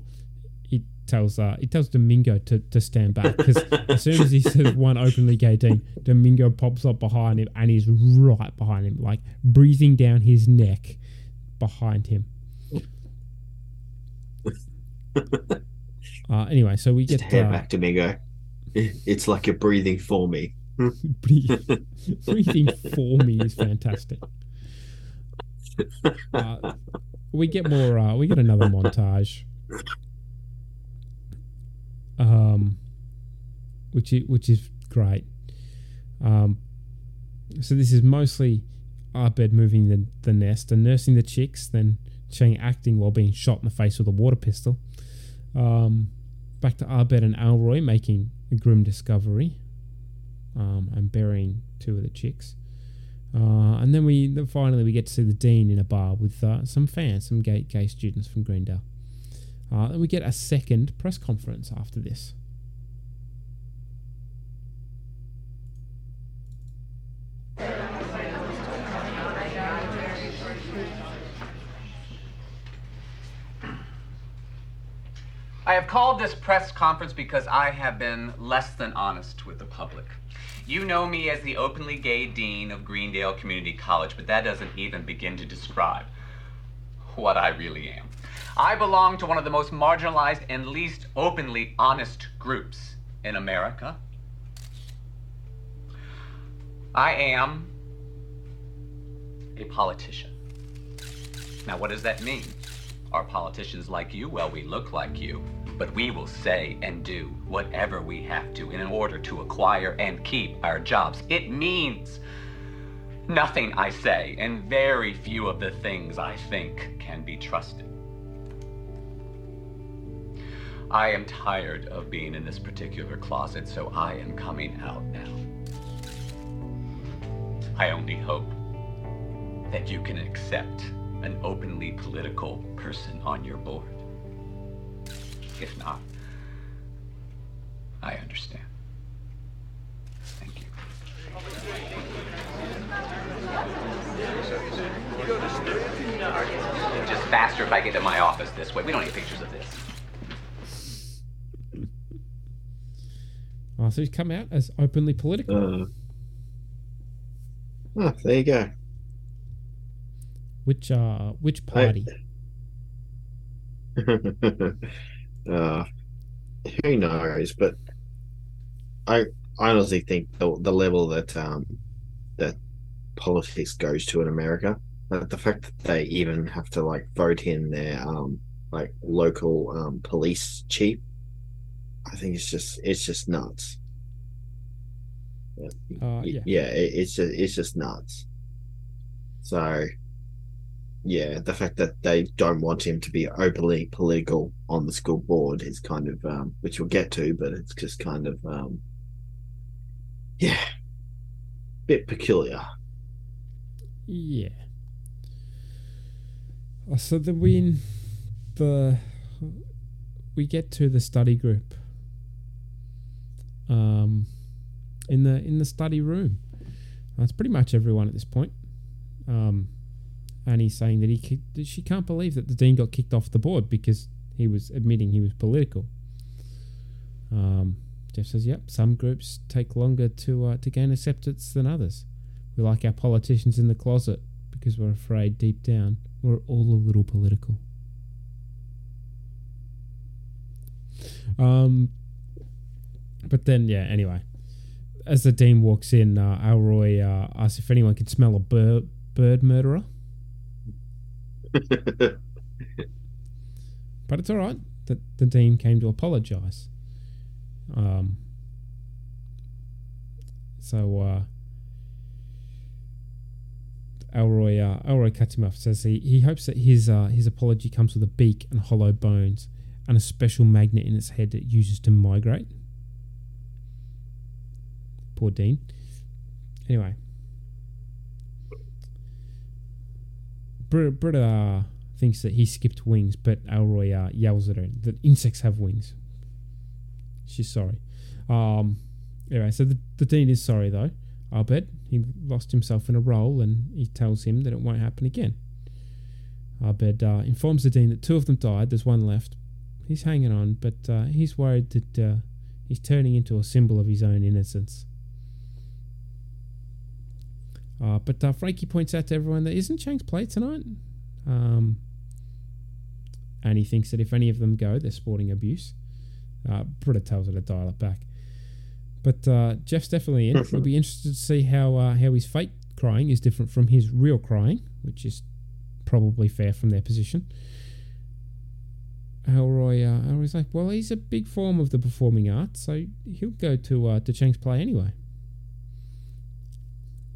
[0.61, 3.57] he tells uh, he tells Domingo to, to stand back because
[3.89, 7.71] as soon as he says one openly gay dean, Domingo pops up behind him and
[7.71, 10.97] he's right behind him, like breathing down his neck
[11.60, 12.26] behind him.
[16.30, 18.18] Uh, anyway, so we get Just head uh, back to Mingo.
[18.74, 20.53] It's like you're breathing for me.
[20.78, 21.86] Breathing-
[22.26, 24.20] breathing for me is fantastic.
[26.34, 26.74] Uh,
[27.32, 27.97] we get more.
[27.97, 29.43] Uh, we get another montage,
[32.18, 32.78] um,
[33.91, 35.26] which is which is great.
[36.24, 36.60] Um,
[37.62, 38.62] so this is mostly
[39.16, 41.97] Abed moving the, the nest and nursing the chicks, then
[42.32, 44.78] Chang acting while being shot in the face with a water pistol.
[45.55, 46.12] Um,
[46.62, 49.57] back to Abed and Elroy making a grim discovery
[50.55, 52.55] um, and burying two of the chicks.
[53.34, 56.16] Uh, and then we then finally we get to see the dean in a bar
[56.16, 58.82] with uh, some fans, some gay, gay students from Greendale.
[59.72, 62.34] Uh, and we get a second press conference after this.
[75.80, 80.03] Have called this press conference because I have been less than honest with the public.
[80.67, 84.71] You know me as the openly gay dean of Greendale Community College, but that doesn't
[84.75, 86.05] even begin to describe
[87.15, 88.09] what I really am.
[88.57, 93.95] I belong to one of the most marginalized and least openly honest groups in America.
[96.93, 97.71] I am
[99.55, 100.32] a politician.
[101.65, 102.43] Now, what does that mean?
[103.12, 104.30] Are politicians like you?
[104.30, 105.43] Well, we look like you,
[105.80, 110.24] but we will say and do whatever we have to in order to acquire and
[110.24, 111.24] keep our jobs.
[111.28, 112.20] It means
[113.28, 117.88] nothing I say, and very few of the things I think can be trusted.
[120.91, 125.32] I am tired of being in this particular closet, so I am coming out now.
[127.76, 128.49] I only hope
[129.72, 130.91] that you can accept
[131.24, 133.86] an openly political person on your board.
[135.61, 135.99] If not,
[138.01, 138.63] I understand.
[140.24, 140.67] Thank you.
[147.07, 148.84] Just faster if I get to my office this way.
[148.84, 149.65] We don't need pictures of this.
[153.78, 155.84] Uh, so he's come out as openly political.
[155.84, 155.86] Uh,
[157.97, 158.70] oh, there you go.
[160.70, 162.05] Which uh, which party?
[165.51, 165.84] uh,
[166.84, 167.53] who knows?
[167.53, 167.74] But
[169.07, 169.22] I
[169.59, 171.65] I honestly think the the level that um
[172.38, 172.55] that
[173.15, 177.47] politics goes to in America, like the fact that they even have to like vote
[177.47, 178.39] in their um
[178.72, 180.99] like local um police chief,
[182.05, 183.80] I think it's just it's just nuts.
[185.99, 186.41] Uh, yeah.
[186.45, 188.28] yeah, it, it's just it's just nuts.
[189.41, 189.88] So,
[191.03, 195.19] yeah, the fact that they don't want him to be openly political on the school
[195.19, 198.81] board is kind of, um, which we'll get to, but it's just kind of, um,
[200.39, 200.59] yeah,
[201.87, 202.61] bit peculiar.
[204.05, 204.49] Yeah.
[206.91, 207.75] Uh, So then we
[208.55, 208.97] the
[210.35, 211.73] we get to the study group.
[213.69, 214.25] Um,
[215.07, 216.39] in the in the study room.
[217.17, 218.51] that's pretty much everyone at this point.
[219.27, 219.67] Um,
[220.49, 223.39] Annie's saying that he that she can't believe that the dean got kicked off the
[223.39, 225.85] board because he was admitting he was political.
[227.31, 227.77] Um,
[228.13, 232.05] Jeff says, "Yep, some groups take longer to uh, to gain acceptance than others.
[232.57, 236.81] We like our politicians in the closet because we're afraid deep down we're all a
[236.87, 237.55] little political."
[241.37, 241.89] Um,
[243.27, 243.83] but then, yeah.
[243.83, 244.21] Anyway,
[245.05, 248.89] as the dean walks in, uh, Elroy uh, asks if anyone can smell a bird
[249.13, 249.83] bird murderer.
[254.07, 254.57] but it's all right.
[254.85, 256.69] The the dean came to apologise.
[257.75, 258.17] Um.
[260.59, 261.21] So uh,
[264.13, 265.55] Elroy uh, Elroy cuts him off.
[265.55, 268.91] Says he, he hopes that his uh, his apology comes with a beak and hollow
[268.91, 269.47] bones
[269.87, 272.47] and a special magnet in its head that it uses to migrate.
[275.15, 275.59] Poor Dean.
[276.67, 276.95] Anyway,
[280.70, 281.65] Britta,
[281.97, 285.93] thinks that he skipped wings, but Elroy uh, yells at her that insects have wings.
[287.26, 287.78] She's sorry.
[288.30, 288.78] Um,
[289.30, 290.91] anyway, so the, the dean is sorry though.
[291.32, 294.80] I'll bet he lost himself in a role, and he tells him that it won't
[294.80, 295.36] happen again.
[296.63, 298.70] Abed uh, informs the dean that two of them died.
[298.70, 299.36] There's one left.
[299.88, 302.15] He's hanging on, but uh, he's worried that uh,
[302.67, 304.86] he's turning into a symbol of his own innocence.
[307.84, 310.63] Uh, but uh, Frankie points out to everyone that isn't Chang's play tonight.
[311.25, 311.77] Um,
[313.43, 315.73] and he thinks that if any of them go, they're sporting abuse.
[316.49, 318.01] Uh, Britta tells her to dial it back.
[319.01, 320.43] But uh, Jeff's definitely in.
[320.51, 323.89] We'll be interested to see how uh, how his fake crying is different from his
[323.91, 325.23] real crying, which is
[325.86, 327.27] probably fair from their position.
[329.27, 333.30] Elroy, uh, Elroy's like, well, he's a big form of the performing arts, so he'll
[333.30, 334.91] go to uh, to Chang's play anyway.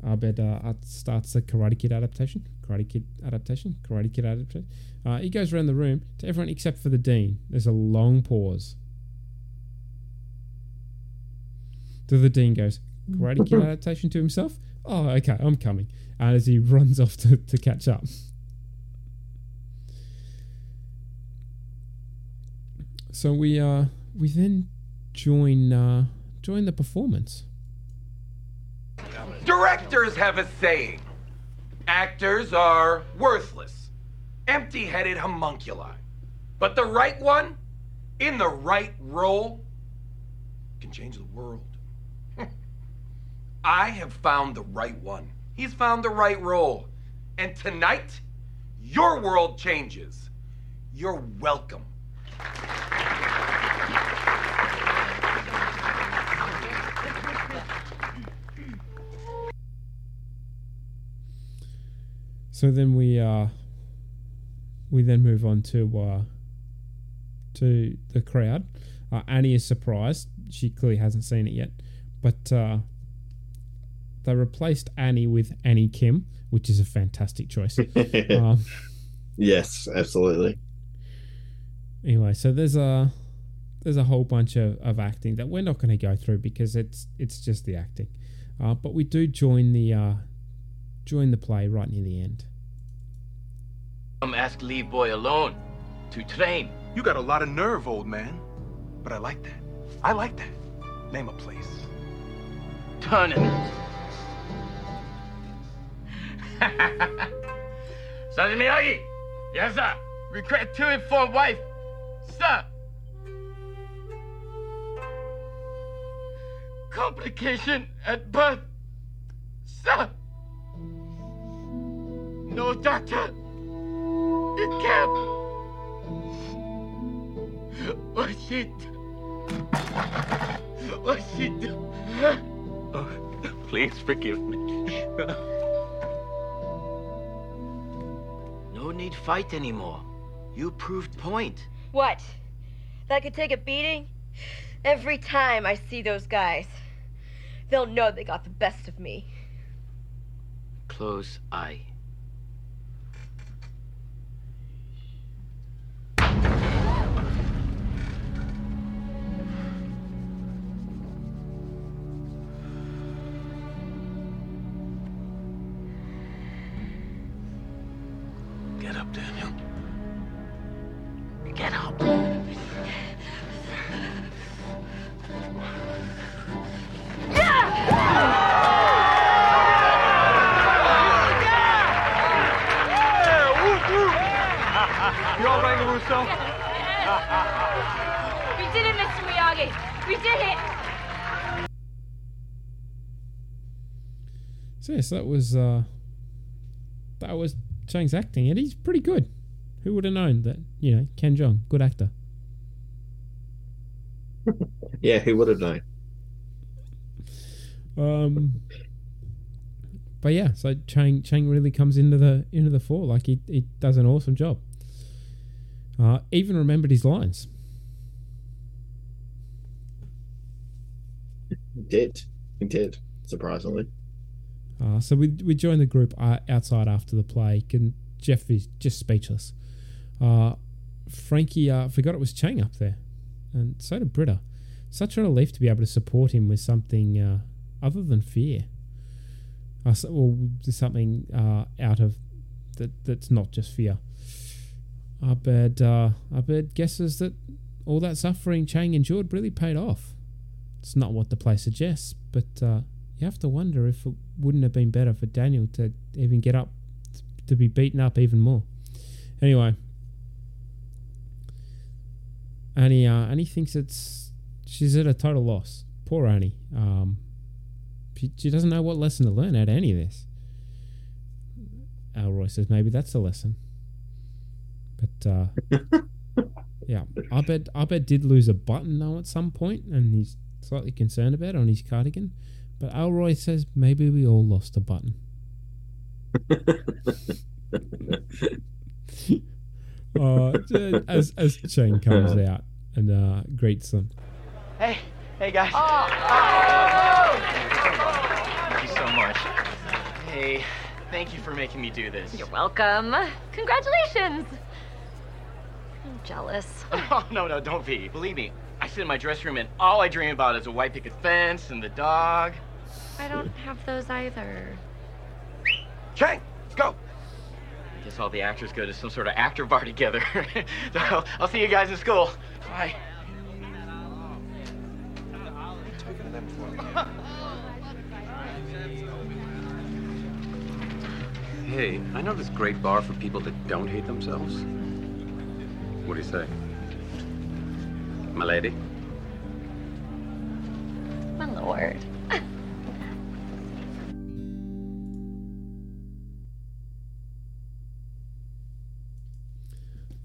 [0.06, 2.48] Uh, Art starts the Karate Kid adaptation.
[2.68, 3.78] Karate Kid adaptation.
[3.88, 4.68] Karate Kid adaptation.
[5.06, 7.40] Uh, he goes around the room to everyone except for the dean.
[7.50, 8.76] There's a long pause.
[12.10, 12.80] So the dean goes,
[13.10, 14.60] Karate Kid adaptation to himself?
[14.86, 15.88] Oh, okay, I'm coming.
[16.20, 18.04] And as he runs off to, to catch up.
[23.12, 23.86] So we uh
[24.16, 24.68] we then
[25.14, 26.06] join uh
[26.42, 27.44] join the performance.
[29.94, 31.00] Directors have a saying
[31.88, 33.92] actors are worthless,
[34.48, 35.92] empty headed homunculi.
[36.58, 37.56] But the right one,
[38.20, 39.64] in the right role,
[40.82, 41.62] can change the world.
[43.64, 45.30] I have found the right one.
[45.54, 46.88] He's found the right role.
[47.38, 48.20] And tonight,
[48.82, 50.32] your world changes.
[50.92, 51.86] You're welcome.
[62.64, 63.48] So then we uh
[64.90, 66.22] we then move on to uh
[67.56, 68.66] to the crowd.
[69.12, 70.30] Uh, Annie is surprised.
[70.50, 71.72] She clearly hasn't seen it yet.
[72.22, 72.78] But uh
[74.24, 77.78] they replaced Annie with Annie Kim, which is a fantastic choice.
[78.30, 78.64] um,
[79.36, 80.58] yes, absolutely.
[82.06, 83.12] anyway, so there's a
[83.82, 86.78] there's a whole bunch of, of acting that we're not going to go through because
[86.78, 88.08] it's it's just the acting.
[88.64, 90.14] Uh, but we do join the uh,
[91.04, 92.46] join the play right near the end.
[94.24, 95.54] Come ask Lee Boy alone
[96.12, 96.70] to train.
[96.96, 98.40] You got a lot of nerve, old man.
[99.04, 99.60] But I like that.
[100.02, 100.48] I like that.
[101.12, 101.68] Name a place.
[103.02, 103.70] Tournament.
[108.32, 109.02] Sergeant Miyagi!
[109.54, 109.94] Yes, sir.
[110.32, 111.60] Request two and four wife.
[112.40, 112.64] Sir.
[116.92, 118.62] Complication at birth.
[119.66, 120.10] Sir.
[122.56, 123.34] No doctor.
[124.56, 125.34] It can't.
[128.14, 128.64] What she
[131.02, 131.92] What she do?
[132.94, 133.10] Oh,
[133.68, 134.58] please forgive me.
[138.74, 140.02] no need fight anymore.
[140.56, 141.68] You proved point.
[141.92, 142.22] What?
[143.10, 144.08] That I could take a beating?
[144.86, 146.68] Every time I see those guys,
[147.70, 149.26] they'll know they got the best of me.
[150.88, 151.82] Close eye.
[195.04, 195.84] Yes, that was uh,
[197.20, 197.56] that was
[197.88, 199.30] Chang's acting, and he's pretty good.
[199.84, 200.58] Who would have known that?
[200.80, 202.10] You know, Ken Jeong, good actor.
[205.02, 205.82] Yeah, who would have known?
[207.98, 208.62] Um,
[210.22, 213.06] but yeah, so Chang Chang really comes into the into the fore.
[213.06, 214.60] Like he he does an awesome job.
[216.00, 217.50] Uh, even remembered his lines.
[221.76, 222.22] He did.
[222.60, 223.88] He did, surprisingly.
[224.82, 227.64] Uh, so we we joined the group uh, outside after the play.
[227.74, 227.94] And
[228.24, 229.54] Jeff is just speechless.
[230.20, 230.56] Uh,
[231.10, 232.98] Frankie uh, forgot it was Chang up there,
[233.54, 234.40] and so did Britta.
[234.90, 237.40] Such a relief to be able to support him with something uh,
[237.82, 238.66] other than fear,
[239.86, 240.38] uh, so, or
[240.72, 242.16] something uh, out of
[242.78, 243.98] that that's not just fear.
[245.22, 247.34] Abed uh, Abed guesses that
[247.86, 250.14] all that suffering Chang endured really paid off.
[250.80, 254.74] It's not what the play suggests, but you have to wonder if it wouldn't have
[254.74, 256.70] been better for Daniel to even get up
[257.48, 258.64] to be beaten up even more.
[259.42, 259.76] Anyway,
[262.76, 264.32] Annie uh, Annie thinks it's
[264.66, 265.86] she's at a total loss.
[266.06, 266.56] Poor Annie.
[266.76, 267.18] Um,
[268.18, 270.26] she, she doesn't know what lesson to learn out of any of this.
[272.16, 273.56] Elroy says maybe that's the lesson.
[275.00, 275.46] But uh,
[276.88, 281.36] yeah, Abed Abed did lose a button though at some point, and he's slightly concerned
[281.36, 282.32] about it on his cardigan.
[282.84, 285.16] But Elroy says maybe we all lost a button.
[290.20, 290.52] uh,
[291.08, 292.66] as as Chang comes out
[292.98, 294.10] and uh, greets them.
[294.80, 294.98] Hey,
[295.40, 295.72] hey guys.
[295.74, 296.08] Oh.
[298.70, 299.38] Thank you so much.
[300.28, 300.66] Hey,
[301.10, 302.38] thank you for making me do this.
[302.38, 303.16] You're welcome.
[303.54, 304.46] Congratulations.
[306.04, 306.84] I'm jealous.
[306.92, 308.10] Oh, no, no, don't be.
[308.10, 310.72] Believe me, I sit in my dressing room and all I dream about is a
[310.72, 312.52] white picket fence and the dog.
[313.20, 314.78] I don't have those either.
[316.16, 316.96] Chang, let's go.
[318.00, 320.22] I guess all the actors go to some sort of actor bar together.
[320.54, 320.64] so
[321.00, 322.32] I'll, I'll see you guys in school.
[322.70, 322.96] Bye.
[331.66, 334.58] Hey, I know this great bar for people that don't hate themselves.
[336.06, 336.46] What do you say?
[338.34, 338.76] My lady?
[341.38, 341.98] My lord.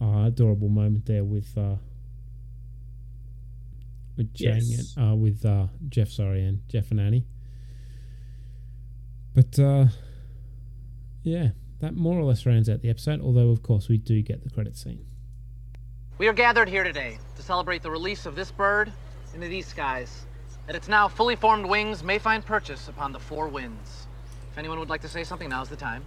[0.01, 1.77] Uh, adorable moment there with uh,
[4.17, 4.95] with Chang Yes.
[4.97, 7.27] and uh, with uh, Jeff, sorry, and Jeff and Annie.
[9.35, 9.87] But uh,
[11.23, 13.21] yeah, that more or less rounds out the episode.
[13.21, 15.05] Although, of course, we do get the credit scene.
[16.19, 18.91] We are gathered here today to celebrate the release of this bird
[19.35, 20.27] into these skies,
[20.67, 24.07] that its now fully formed wings may find purchase upon the four winds.
[24.51, 26.03] If anyone would like to say something, now's the time.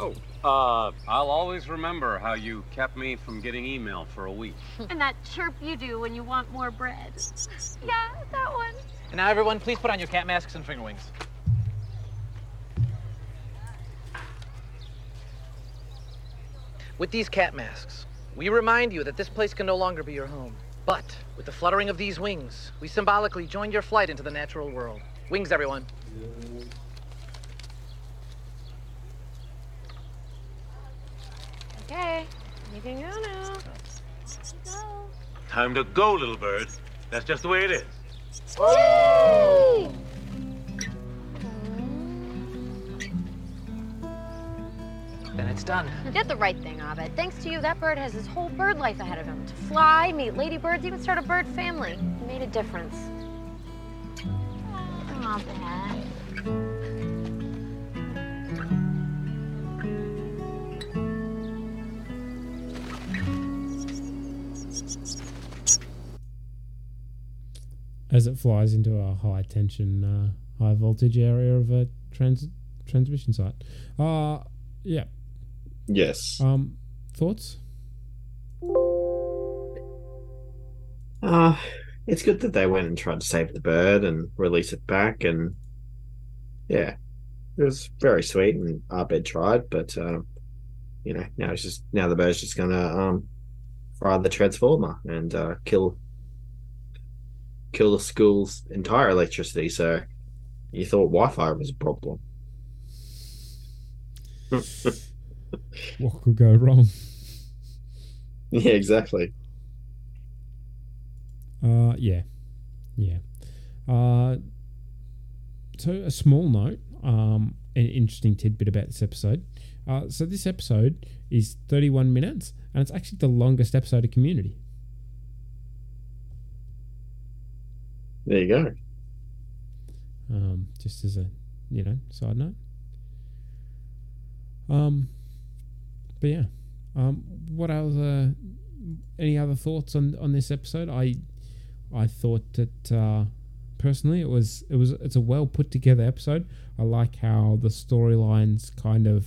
[0.00, 4.56] Oh, uh, I'll always remember how you kept me from getting email for a week.
[4.90, 7.12] And that chirp you do when you want more bread.
[7.84, 7.92] Yeah,
[8.32, 8.74] that one.
[9.10, 11.10] And now, everyone, please put on your cat masks and finger wings.
[16.96, 20.26] With these cat masks, we remind you that this place can no longer be your
[20.26, 20.56] home.
[20.86, 21.04] But
[21.36, 25.00] with the fluttering of these wings, we symbolically join your flight into the natural world.
[25.30, 25.86] Wings, everyone.
[31.94, 32.26] Okay,
[32.74, 33.54] you can go now.
[34.64, 35.08] Go.
[35.48, 36.66] Time to go, little bird.
[37.10, 37.84] That's just the way it is.
[45.36, 45.88] Then it's done.
[46.04, 47.14] You did the right thing, Abed.
[47.14, 49.46] Thanks to you, that bird has his whole bird life ahead of him.
[49.46, 51.92] To fly, meet ladybirds, even start a bird family.
[51.92, 52.96] You made a difference.
[55.22, 56.04] Abed.
[68.14, 72.48] As it flies into a high tension, uh, high voltage area of a trans-
[72.86, 73.54] transmission site.
[73.98, 74.38] Uh,
[74.84, 75.04] yeah.
[75.88, 76.40] Yes.
[76.40, 76.76] Um,
[77.12, 77.58] thoughts?
[81.20, 81.56] Uh,
[82.06, 85.24] it's good that they went and tried to save the bird and release it back,
[85.24, 85.56] and
[86.68, 86.94] yeah,
[87.58, 88.54] it was very sweet.
[88.54, 90.26] And Abed tried, but um,
[91.02, 93.28] you know, now it's just now the bird's just gonna um
[93.98, 95.96] fry the transformer and uh, kill
[97.74, 99.68] kill the school's entire electricity.
[99.68, 100.00] So
[100.72, 102.20] you thought Wi-Fi was a problem.
[105.98, 106.86] What could go wrong?
[108.50, 109.32] Yeah, exactly.
[111.60, 112.22] Uh, yeah,
[112.94, 113.16] yeah.
[113.88, 114.36] Uh,
[115.76, 119.44] so a small note, um, an interesting tidbit about this episode.
[119.88, 124.56] Uh, so this episode is 31 minutes, and it's actually the longest episode of Community.
[128.26, 128.74] There you go.
[130.30, 131.26] Um, just as a
[131.70, 132.54] you know side note.
[134.68, 135.08] Um,
[136.20, 136.44] but yeah.
[136.96, 137.70] Um, what?
[137.70, 138.28] Uh,
[139.18, 140.88] any other thoughts on on this episode?
[140.88, 141.16] I
[141.94, 143.24] I thought that uh,
[143.78, 146.48] personally it was it was it's a well put together episode.
[146.78, 149.26] I like how the storylines kind of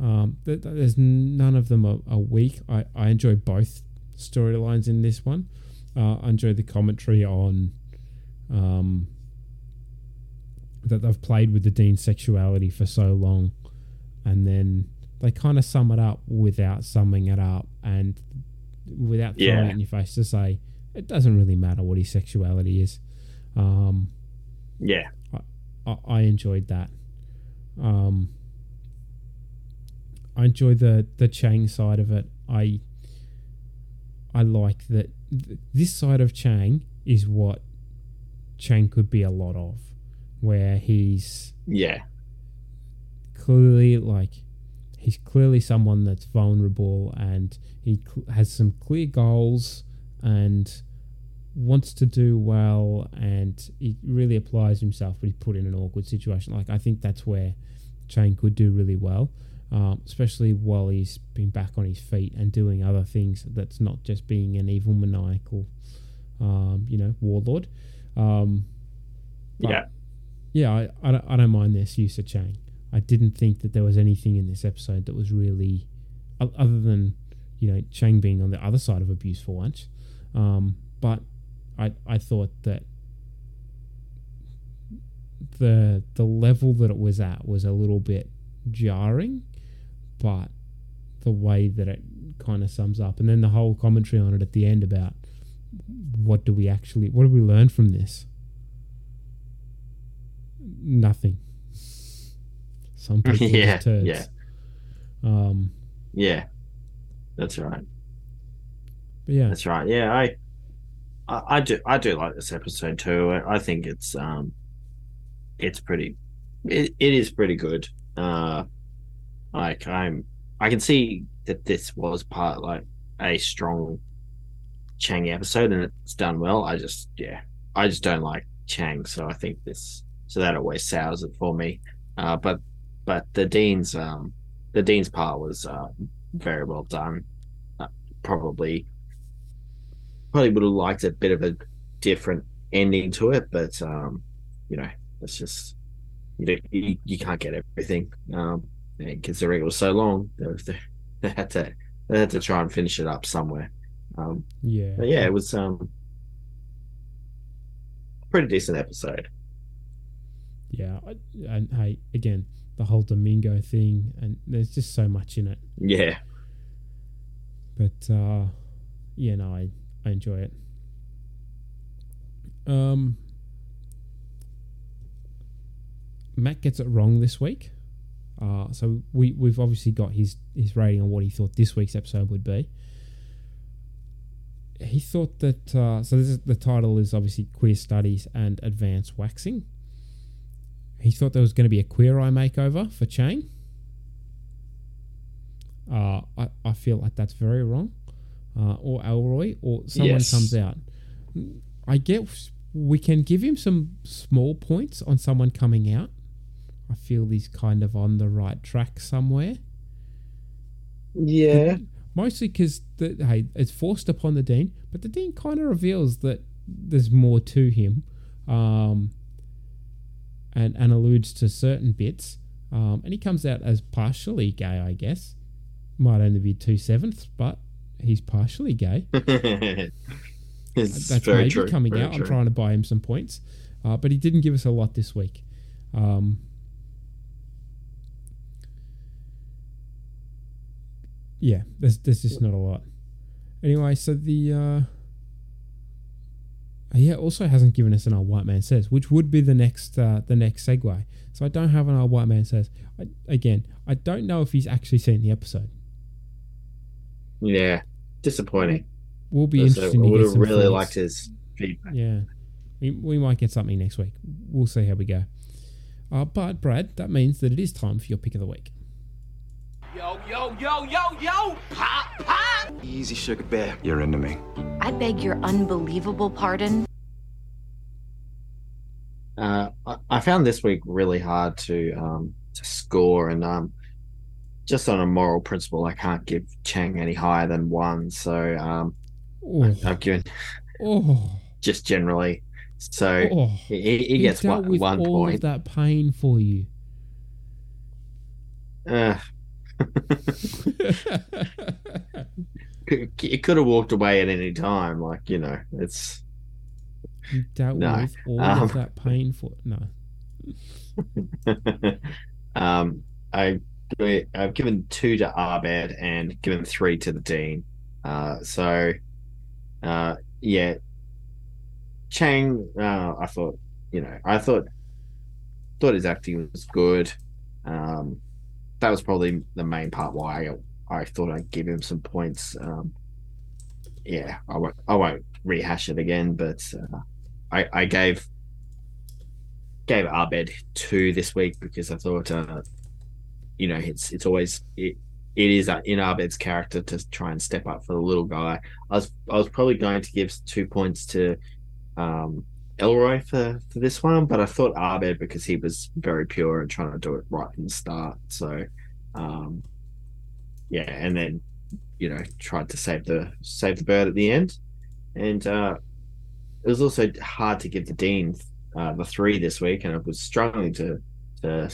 [0.00, 2.60] um, th- th- there's none of them are, are weak.
[2.68, 3.82] I I enjoy both
[4.16, 5.48] storylines in this one.
[5.96, 7.72] Uh, I enjoy the commentary on
[8.50, 9.08] um,
[10.84, 13.52] that they've played with the dean's sexuality for so long,
[14.24, 14.88] and then
[15.20, 18.20] they kind of sum it up without summing it up and
[18.86, 19.66] without throwing Yeah.
[19.66, 20.58] it in your face to say
[20.94, 22.98] it doesn't really matter what his sexuality is.
[23.56, 24.10] Um,
[24.80, 25.08] yeah,
[25.86, 26.90] I, I, enjoyed that.
[27.80, 28.30] Um,
[30.36, 32.26] I enjoy the the Chang side of it.
[32.48, 32.80] I
[34.34, 37.62] I like that th- this side of Chang is what
[38.62, 39.80] Chang could be a lot of,
[40.40, 42.02] where he's yeah,
[43.34, 44.30] clearly like
[44.96, 49.82] he's clearly someone that's vulnerable and he cl- has some clear goals
[50.22, 50.82] and
[51.56, 56.06] wants to do well and he really applies himself but he's put in an awkward
[56.06, 56.54] situation.
[56.54, 57.54] Like i think that's where
[58.06, 59.32] Chang could do really well
[59.72, 64.04] um, especially while he's been back on his feet and doing other things that's not
[64.04, 65.66] just being an evil maniacal
[66.40, 67.66] um, you know warlord
[68.16, 68.64] um,
[69.58, 69.86] Yeah.
[70.52, 72.56] yeah I, I, don't, I don't mind this use of Chang
[72.92, 75.86] I didn't think that there was anything in this episode that was really,
[76.38, 77.14] other than
[77.58, 79.88] you know Chang being on the other side of abuse for once.
[80.34, 81.20] Um, but
[81.78, 82.82] I I thought that
[85.58, 88.28] the the level that it was at was a little bit
[88.70, 89.42] jarring,
[90.18, 90.50] but
[91.20, 92.02] the way that it
[92.38, 95.14] kind of sums up, and then the whole commentary on it at the end about
[96.16, 98.26] what do we actually what do we learn from this?
[100.82, 101.38] Nothing.
[102.94, 104.04] Some people Yeah, turds.
[104.06, 104.24] yeah.
[105.22, 105.72] Um,
[106.12, 106.44] yeah.
[107.36, 107.84] That's right.
[109.26, 109.88] yeah, That's right.
[109.88, 110.36] Yeah, I,
[111.28, 113.30] I, I do, I do like this episode too.
[113.30, 114.52] I, I think it's, um,
[115.58, 116.16] it's pretty,
[116.64, 117.88] it, it is pretty good.
[118.16, 118.64] Uh,
[119.54, 120.24] like I'm,
[120.60, 122.84] I can see that this was part like
[123.20, 123.98] a strong
[125.02, 126.64] Chang episode, and it's done well.
[126.64, 127.40] I just, yeah,
[127.74, 131.52] I just don't like Chang, so I think this, so that always sours it for
[131.52, 131.80] me.
[132.16, 132.60] Uh, but,
[133.04, 134.32] but the Dean's, um,
[134.70, 135.88] the Dean's part was uh,
[136.34, 137.24] very well done.
[137.80, 137.88] Uh,
[138.22, 138.86] probably
[140.30, 141.56] probably would have liked a bit of a
[142.00, 144.22] different ending to it, but um,
[144.68, 144.88] you know,
[145.20, 145.74] it's just
[146.38, 148.12] you know, you, you can't get everything.
[148.32, 148.66] Um,
[149.00, 150.74] and considering it was so long, they,
[151.20, 151.72] they, had to
[152.08, 153.70] they had to try and finish it up somewhere.
[154.18, 155.88] Um, yeah, but yeah, it was um
[158.30, 159.28] pretty decent episode.
[160.70, 160.98] yeah.
[161.06, 161.16] I,
[161.48, 165.58] and hey, again, the whole Domingo thing, and there's just so much in it.
[165.78, 166.18] Yeah,
[167.76, 168.46] But uh,
[169.16, 169.68] yeah, no, I
[170.04, 170.52] I enjoy it.
[172.66, 173.16] Um,
[176.36, 177.70] Matt gets it wrong this week.
[178.40, 181.94] Uh, so we we've obviously got his his rating on what he thought this week's
[181.94, 182.68] episode would be.
[184.84, 189.16] He thought that uh, so this is, the title is obviously queer studies and advanced
[189.18, 189.64] waxing.
[191.00, 193.48] He thought there was going to be a queer eye makeover for Chang.
[195.90, 197.92] Uh, I, I feel like that's very wrong.
[198.58, 200.30] Uh, or Elroy, or someone Yes.
[200.30, 200.76] comes out.
[201.88, 202.28] I get
[202.74, 206.10] we can give him some small points on someone coming out.
[206.90, 209.54] I feel he's kind of on the right track somewhere.
[211.14, 211.76] yeah,
[212.14, 216.44] Mostly because hey, it's forced upon the dean, but the dean kind of reveals that
[216.68, 218.02] there's more to him,
[218.46, 219.10] um,
[220.52, 222.38] and and alludes to certain bits.
[222.70, 225.34] Um, and he comes out as partially gay, I guess.
[225.98, 227.58] Might only be two sevenths, but
[228.00, 229.06] he's partially gay.
[230.74, 231.68] That's very maybe true.
[231.68, 232.14] coming very out.
[232.14, 233.40] I'm trying to buy him some points,
[233.84, 235.44] uh, but he didn't give us a lot this week.
[235.94, 236.38] Um,
[241.42, 242.82] yeah, there's there's just not a lot.
[243.64, 244.80] Anyway, so the uh,
[246.94, 249.98] yeah also hasn't given us an old white man says, which would be the next
[249.98, 251.04] uh, the next segue.
[251.32, 252.70] So I don't have an old white man says.
[253.00, 255.68] I, again, I don't know if he's actually seen the episode.
[257.40, 257.82] Yeah,
[258.22, 258.84] disappointing.
[259.30, 260.04] We'll be So interesting.
[260.06, 260.70] I would have really thoughts.
[260.72, 261.94] liked his feedback.
[261.94, 262.20] Yeah,
[262.80, 264.12] we, we might get something next week.
[264.48, 265.24] We'll see how we go.
[266.12, 268.70] Uh, but Brad, that means that it is time for your pick of the week.
[269.94, 271.56] Yo, yo, yo, yo, yo!
[271.70, 272.72] Pop, pop!
[272.82, 273.76] Easy, sugar bear.
[273.82, 274.38] You're into me.
[274.80, 276.86] I beg your unbelievable pardon.
[279.36, 283.72] Uh, I, I found this week really hard to um, to score, and um,
[284.64, 288.10] just on a moral principle, I can't give Chang any higher than one.
[288.10, 288.94] So um.
[289.84, 290.22] I've given
[291.60, 292.42] just generally.
[292.78, 293.46] So Oh.
[293.46, 295.34] he, he he gets dealt one, with one all point.
[295.36, 296.66] of that pain for you.
[298.88, 299.18] Uh,
[302.86, 305.00] it could have walked away at any time.
[305.00, 306.22] Like you know, it's
[307.54, 309.78] dealt No, with all um, of that pain for no.
[312.56, 313.60] um, I
[314.34, 317.64] I've given two to Abed and given three to the Dean.
[318.04, 318.92] Uh, so
[319.82, 320.74] uh, yeah,
[322.10, 322.68] Chang.
[322.78, 323.58] Uh, I thought
[323.90, 324.66] you know I thought
[325.80, 327.12] thought his acting was good.
[327.64, 328.20] Um,
[328.82, 332.56] that was probably the main part why I, I thought I'd give him some points.
[332.60, 332.92] Um,
[334.04, 336.98] yeah, I won't I won't rehash it again, but uh,
[337.52, 338.26] I I gave
[339.86, 342.62] gave Abed two this week because I thought, uh,
[343.56, 344.96] you know, it's it's always it
[345.36, 348.58] it is in Abed's character to try and step up for the little guy.
[348.90, 351.36] I was I was probably going to give two points to
[351.96, 352.44] um,
[352.82, 356.70] Elroy for for this one, but I thought Abed because he was very pure and
[356.70, 358.18] trying to do it right from the start.
[358.28, 358.64] So,
[359.14, 359.62] um,
[360.68, 361.40] yeah, and then
[361.98, 364.58] you know tried to save the save the bird at the end,
[365.14, 365.76] and uh,
[366.64, 368.36] it was also hard to give the dean
[368.76, 371.00] uh, the three this week, and I was struggling to
[371.42, 371.70] to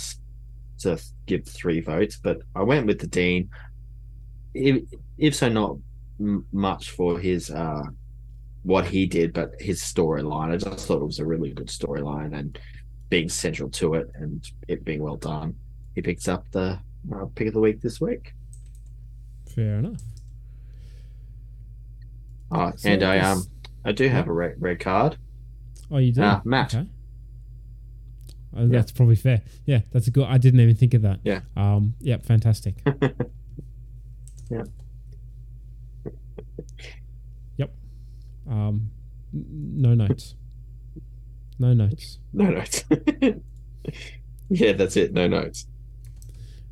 [0.80, 3.50] to give three votes, but I went with the dean.
[4.54, 4.82] If,
[5.18, 5.76] if so, not
[6.20, 7.82] m- much for his uh,
[8.68, 10.52] what he did, but his storyline.
[10.52, 12.58] I just thought it was a really good storyline and
[13.08, 15.54] being central to it, and it being well done.
[15.94, 16.78] He picks up the
[17.10, 18.34] uh, pick of the week this week.
[19.54, 20.02] Fair enough.
[22.50, 23.42] Uh, So and I um
[23.86, 25.16] I do have a red, red card.
[25.90, 26.20] Oh, you do?
[26.22, 26.74] Ah, Matt.
[26.74, 26.86] Okay.
[28.54, 29.40] Oh, that's probably fair.
[29.64, 30.26] Yeah, that's a good.
[30.26, 31.20] I didn't even think of that.
[31.24, 31.40] Yeah.
[31.56, 31.94] Um.
[32.00, 32.18] Yeah.
[32.18, 32.74] Fantastic.
[34.50, 34.62] Yeah.
[38.48, 38.90] Um.
[39.32, 40.34] No notes.
[41.58, 42.18] No notes.
[42.32, 42.84] No notes.
[44.48, 45.12] yeah, that's it.
[45.12, 45.66] No notes.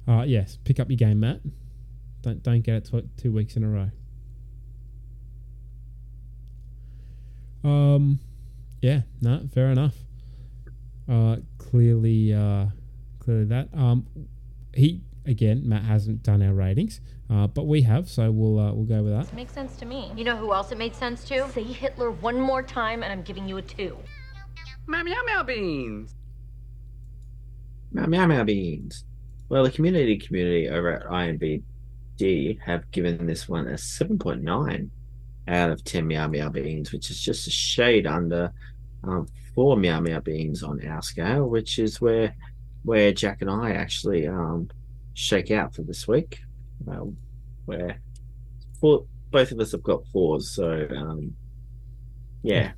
[0.08, 0.22] Uh.
[0.26, 0.58] Yes.
[0.64, 1.40] Pick up your game, Matt.
[2.22, 3.90] Don't don't get it tw- two weeks in a row.
[7.68, 8.20] Um.
[8.80, 9.02] Yeah.
[9.20, 9.42] No.
[9.52, 9.96] Fair enough.
[11.08, 11.36] Uh.
[11.58, 12.32] Clearly.
[12.32, 12.66] Uh.
[13.18, 13.68] Clearly that.
[13.74, 14.06] Um.
[14.74, 15.68] He again.
[15.68, 17.00] Matt hasn't done our ratings.
[17.30, 17.46] Uh.
[17.46, 18.08] But we have.
[18.08, 18.58] So we'll.
[18.58, 19.34] Uh, we'll go with that.
[19.34, 20.12] Makes sense to me.
[20.16, 21.48] You know who else it made sense to?
[21.50, 23.96] Say Hitler one more time, and I'm giving you a two.
[24.86, 26.14] Meow meow meow beans.
[27.92, 29.04] Meow meow meow beans.
[29.48, 34.88] Well, the community community over at IMBD have given this one a 7.9
[35.48, 38.52] out of 10 meow meow beans, which is just a shade under
[39.04, 42.34] um, four meow meow beans on our scale, which is where
[42.84, 44.68] where Jack and I actually um,
[45.14, 46.40] shake out for this week.
[46.90, 47.06] Uh,
[47.64, 48.00] where
[48.80, 51.34] four, both of us have got fours, so um,
[52.42, 52.72] yeah,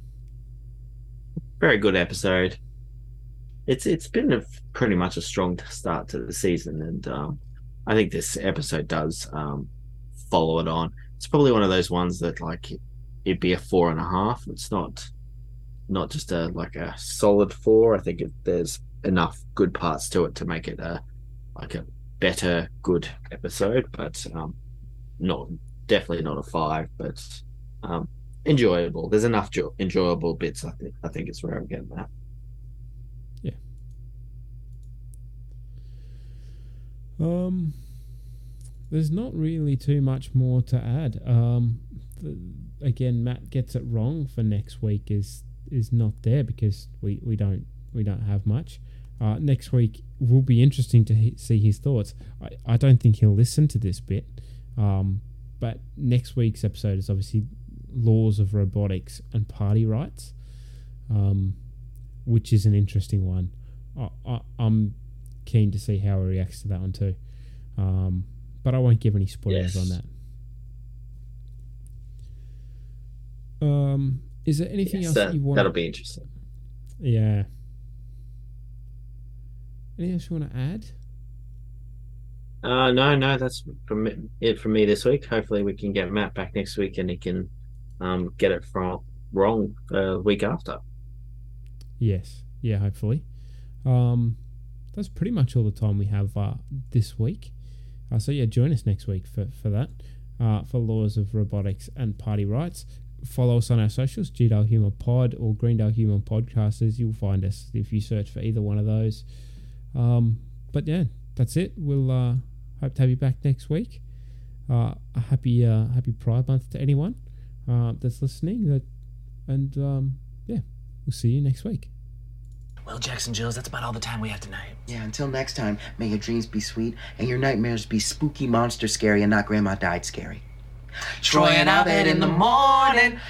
[1.61, 2.59] very good episode
[3.69, 4.43] it's it's been a
[4.73, 7.39] pretty much a strong start to the season, and um,
[7.87, 9.69] I think this episode does um,
[10.31, 10.91] follow it on.
[11.17, 12.73] It's probably one of those ones that like
[13.27, 14.47] it'd be a four and a half.
[14.49, 15.07] It's not
[15.91, 17.95] not just a like a solid four.
[17.95, 21.03] I think it, there's enough good parts to it to make it a
[21.55, 21.85] like a
[22.21, 24.55] better good episode, but um,
[25.19, 25.49] not
[25.87, 27.23] definitely not a five, but
[27.83, 28.09] um,
[28.47, 29.09] enjoyable.
[29.09, 30.65] There's enough jo- enjoyable bits.
[30.65, 32.09] I think I think it's where I'm getting that.
[33.43, 33.53] Yeah.
[37.21, 37.75] Um,
[38.91, 41.21] there's not really too much more to add.
[41.27, 41.81] Um,
[42.21, 42.37] the,
[42.81, 45.11] again, Matt gets it wrong for next week.
[45.11, 48.81] is is not there because we, we don't we don't have much.
[49.21, 52.15] Uh, next week will be interesting to he- see his thoughts.
[52.41, 54.27] I, I don't think he'll listen to this bit,
[54.77, 55.21] um,
[55.59, 57.45] but next week's episode is obviously
[57.93, 60.35] laws of robotics and party rights,
[61.11, 61.55] um,
[62.27, 63.51] which is an interesting one.
[63.99, 64.95] I, I, I'm
[65.47, 67.17] keen to see how he reacts to that one too.
[67.77, 68.25] Um,
[68.63, 69.91] but I won't give any spoilers Yes.
[69.91, 70.03] on
[73.61, 73.67] that.
[73.67, 75.57] Um, is there anything Yes, else that- that you want?
[75.57, 76.29] that'll be interesting.
[77.01, 77.45] Yeah.
[79.99, 80.87] Anything else you want to add?
[82.63, 85.25] Uh, no, no, that's from it from me this week.
[85.27, 87.49] Hopefully, we can get Matt back next week, and he can
[88.01, 89.01] um, get it from
[89.33, 90.79] wrong uh, week after.
[91.99, 92.43] Yes.
[92.61, 93.25] Yeah, hopefully.
[93.85, 94.37] Um,
[94.95, 96.55] that's pretty much all the time we have uh,
[96.91, 97.53] this week.
[98.13, 99.91] Uh, so, yeah, join us next week for, for that,
[100.41, 102.87] uh, for Laws of Robotics and Party Rights.
[103.25, 106.99] Follow us on our socials, GDale Human Pod or Greendale Human Podcasters.
[106.99, 109.25] You'll find us if you search for either one of those.
[109.99, 110.39] Um,
[110.73, 111.05] but yeah,
[111.35, 111.73] that's it.
[111.77, 112.35] We'll uh,
[112.81, 114.01] hope to have you back next week.
[114.71, 117.17] Uh, a happy uh, happy Pride Month to anyone
[117.69, 118.69] uh, that's listening.
[118.69, 118.83] That
[119.49, 120.61] and um, yeah,
[121.05, 121.91] we'll see you next week.
[122.87, 124.71] Well, Jackson Jills, that's about all the time we have tonight.
[124.87, 128.89] Yeah, until next time, may your dreams be sweet and your nightmares be spooky, monster
[128.89, 130.43] scary, and not grandma died scary.
[131.21, 133.21] Troy and Abed in the morning.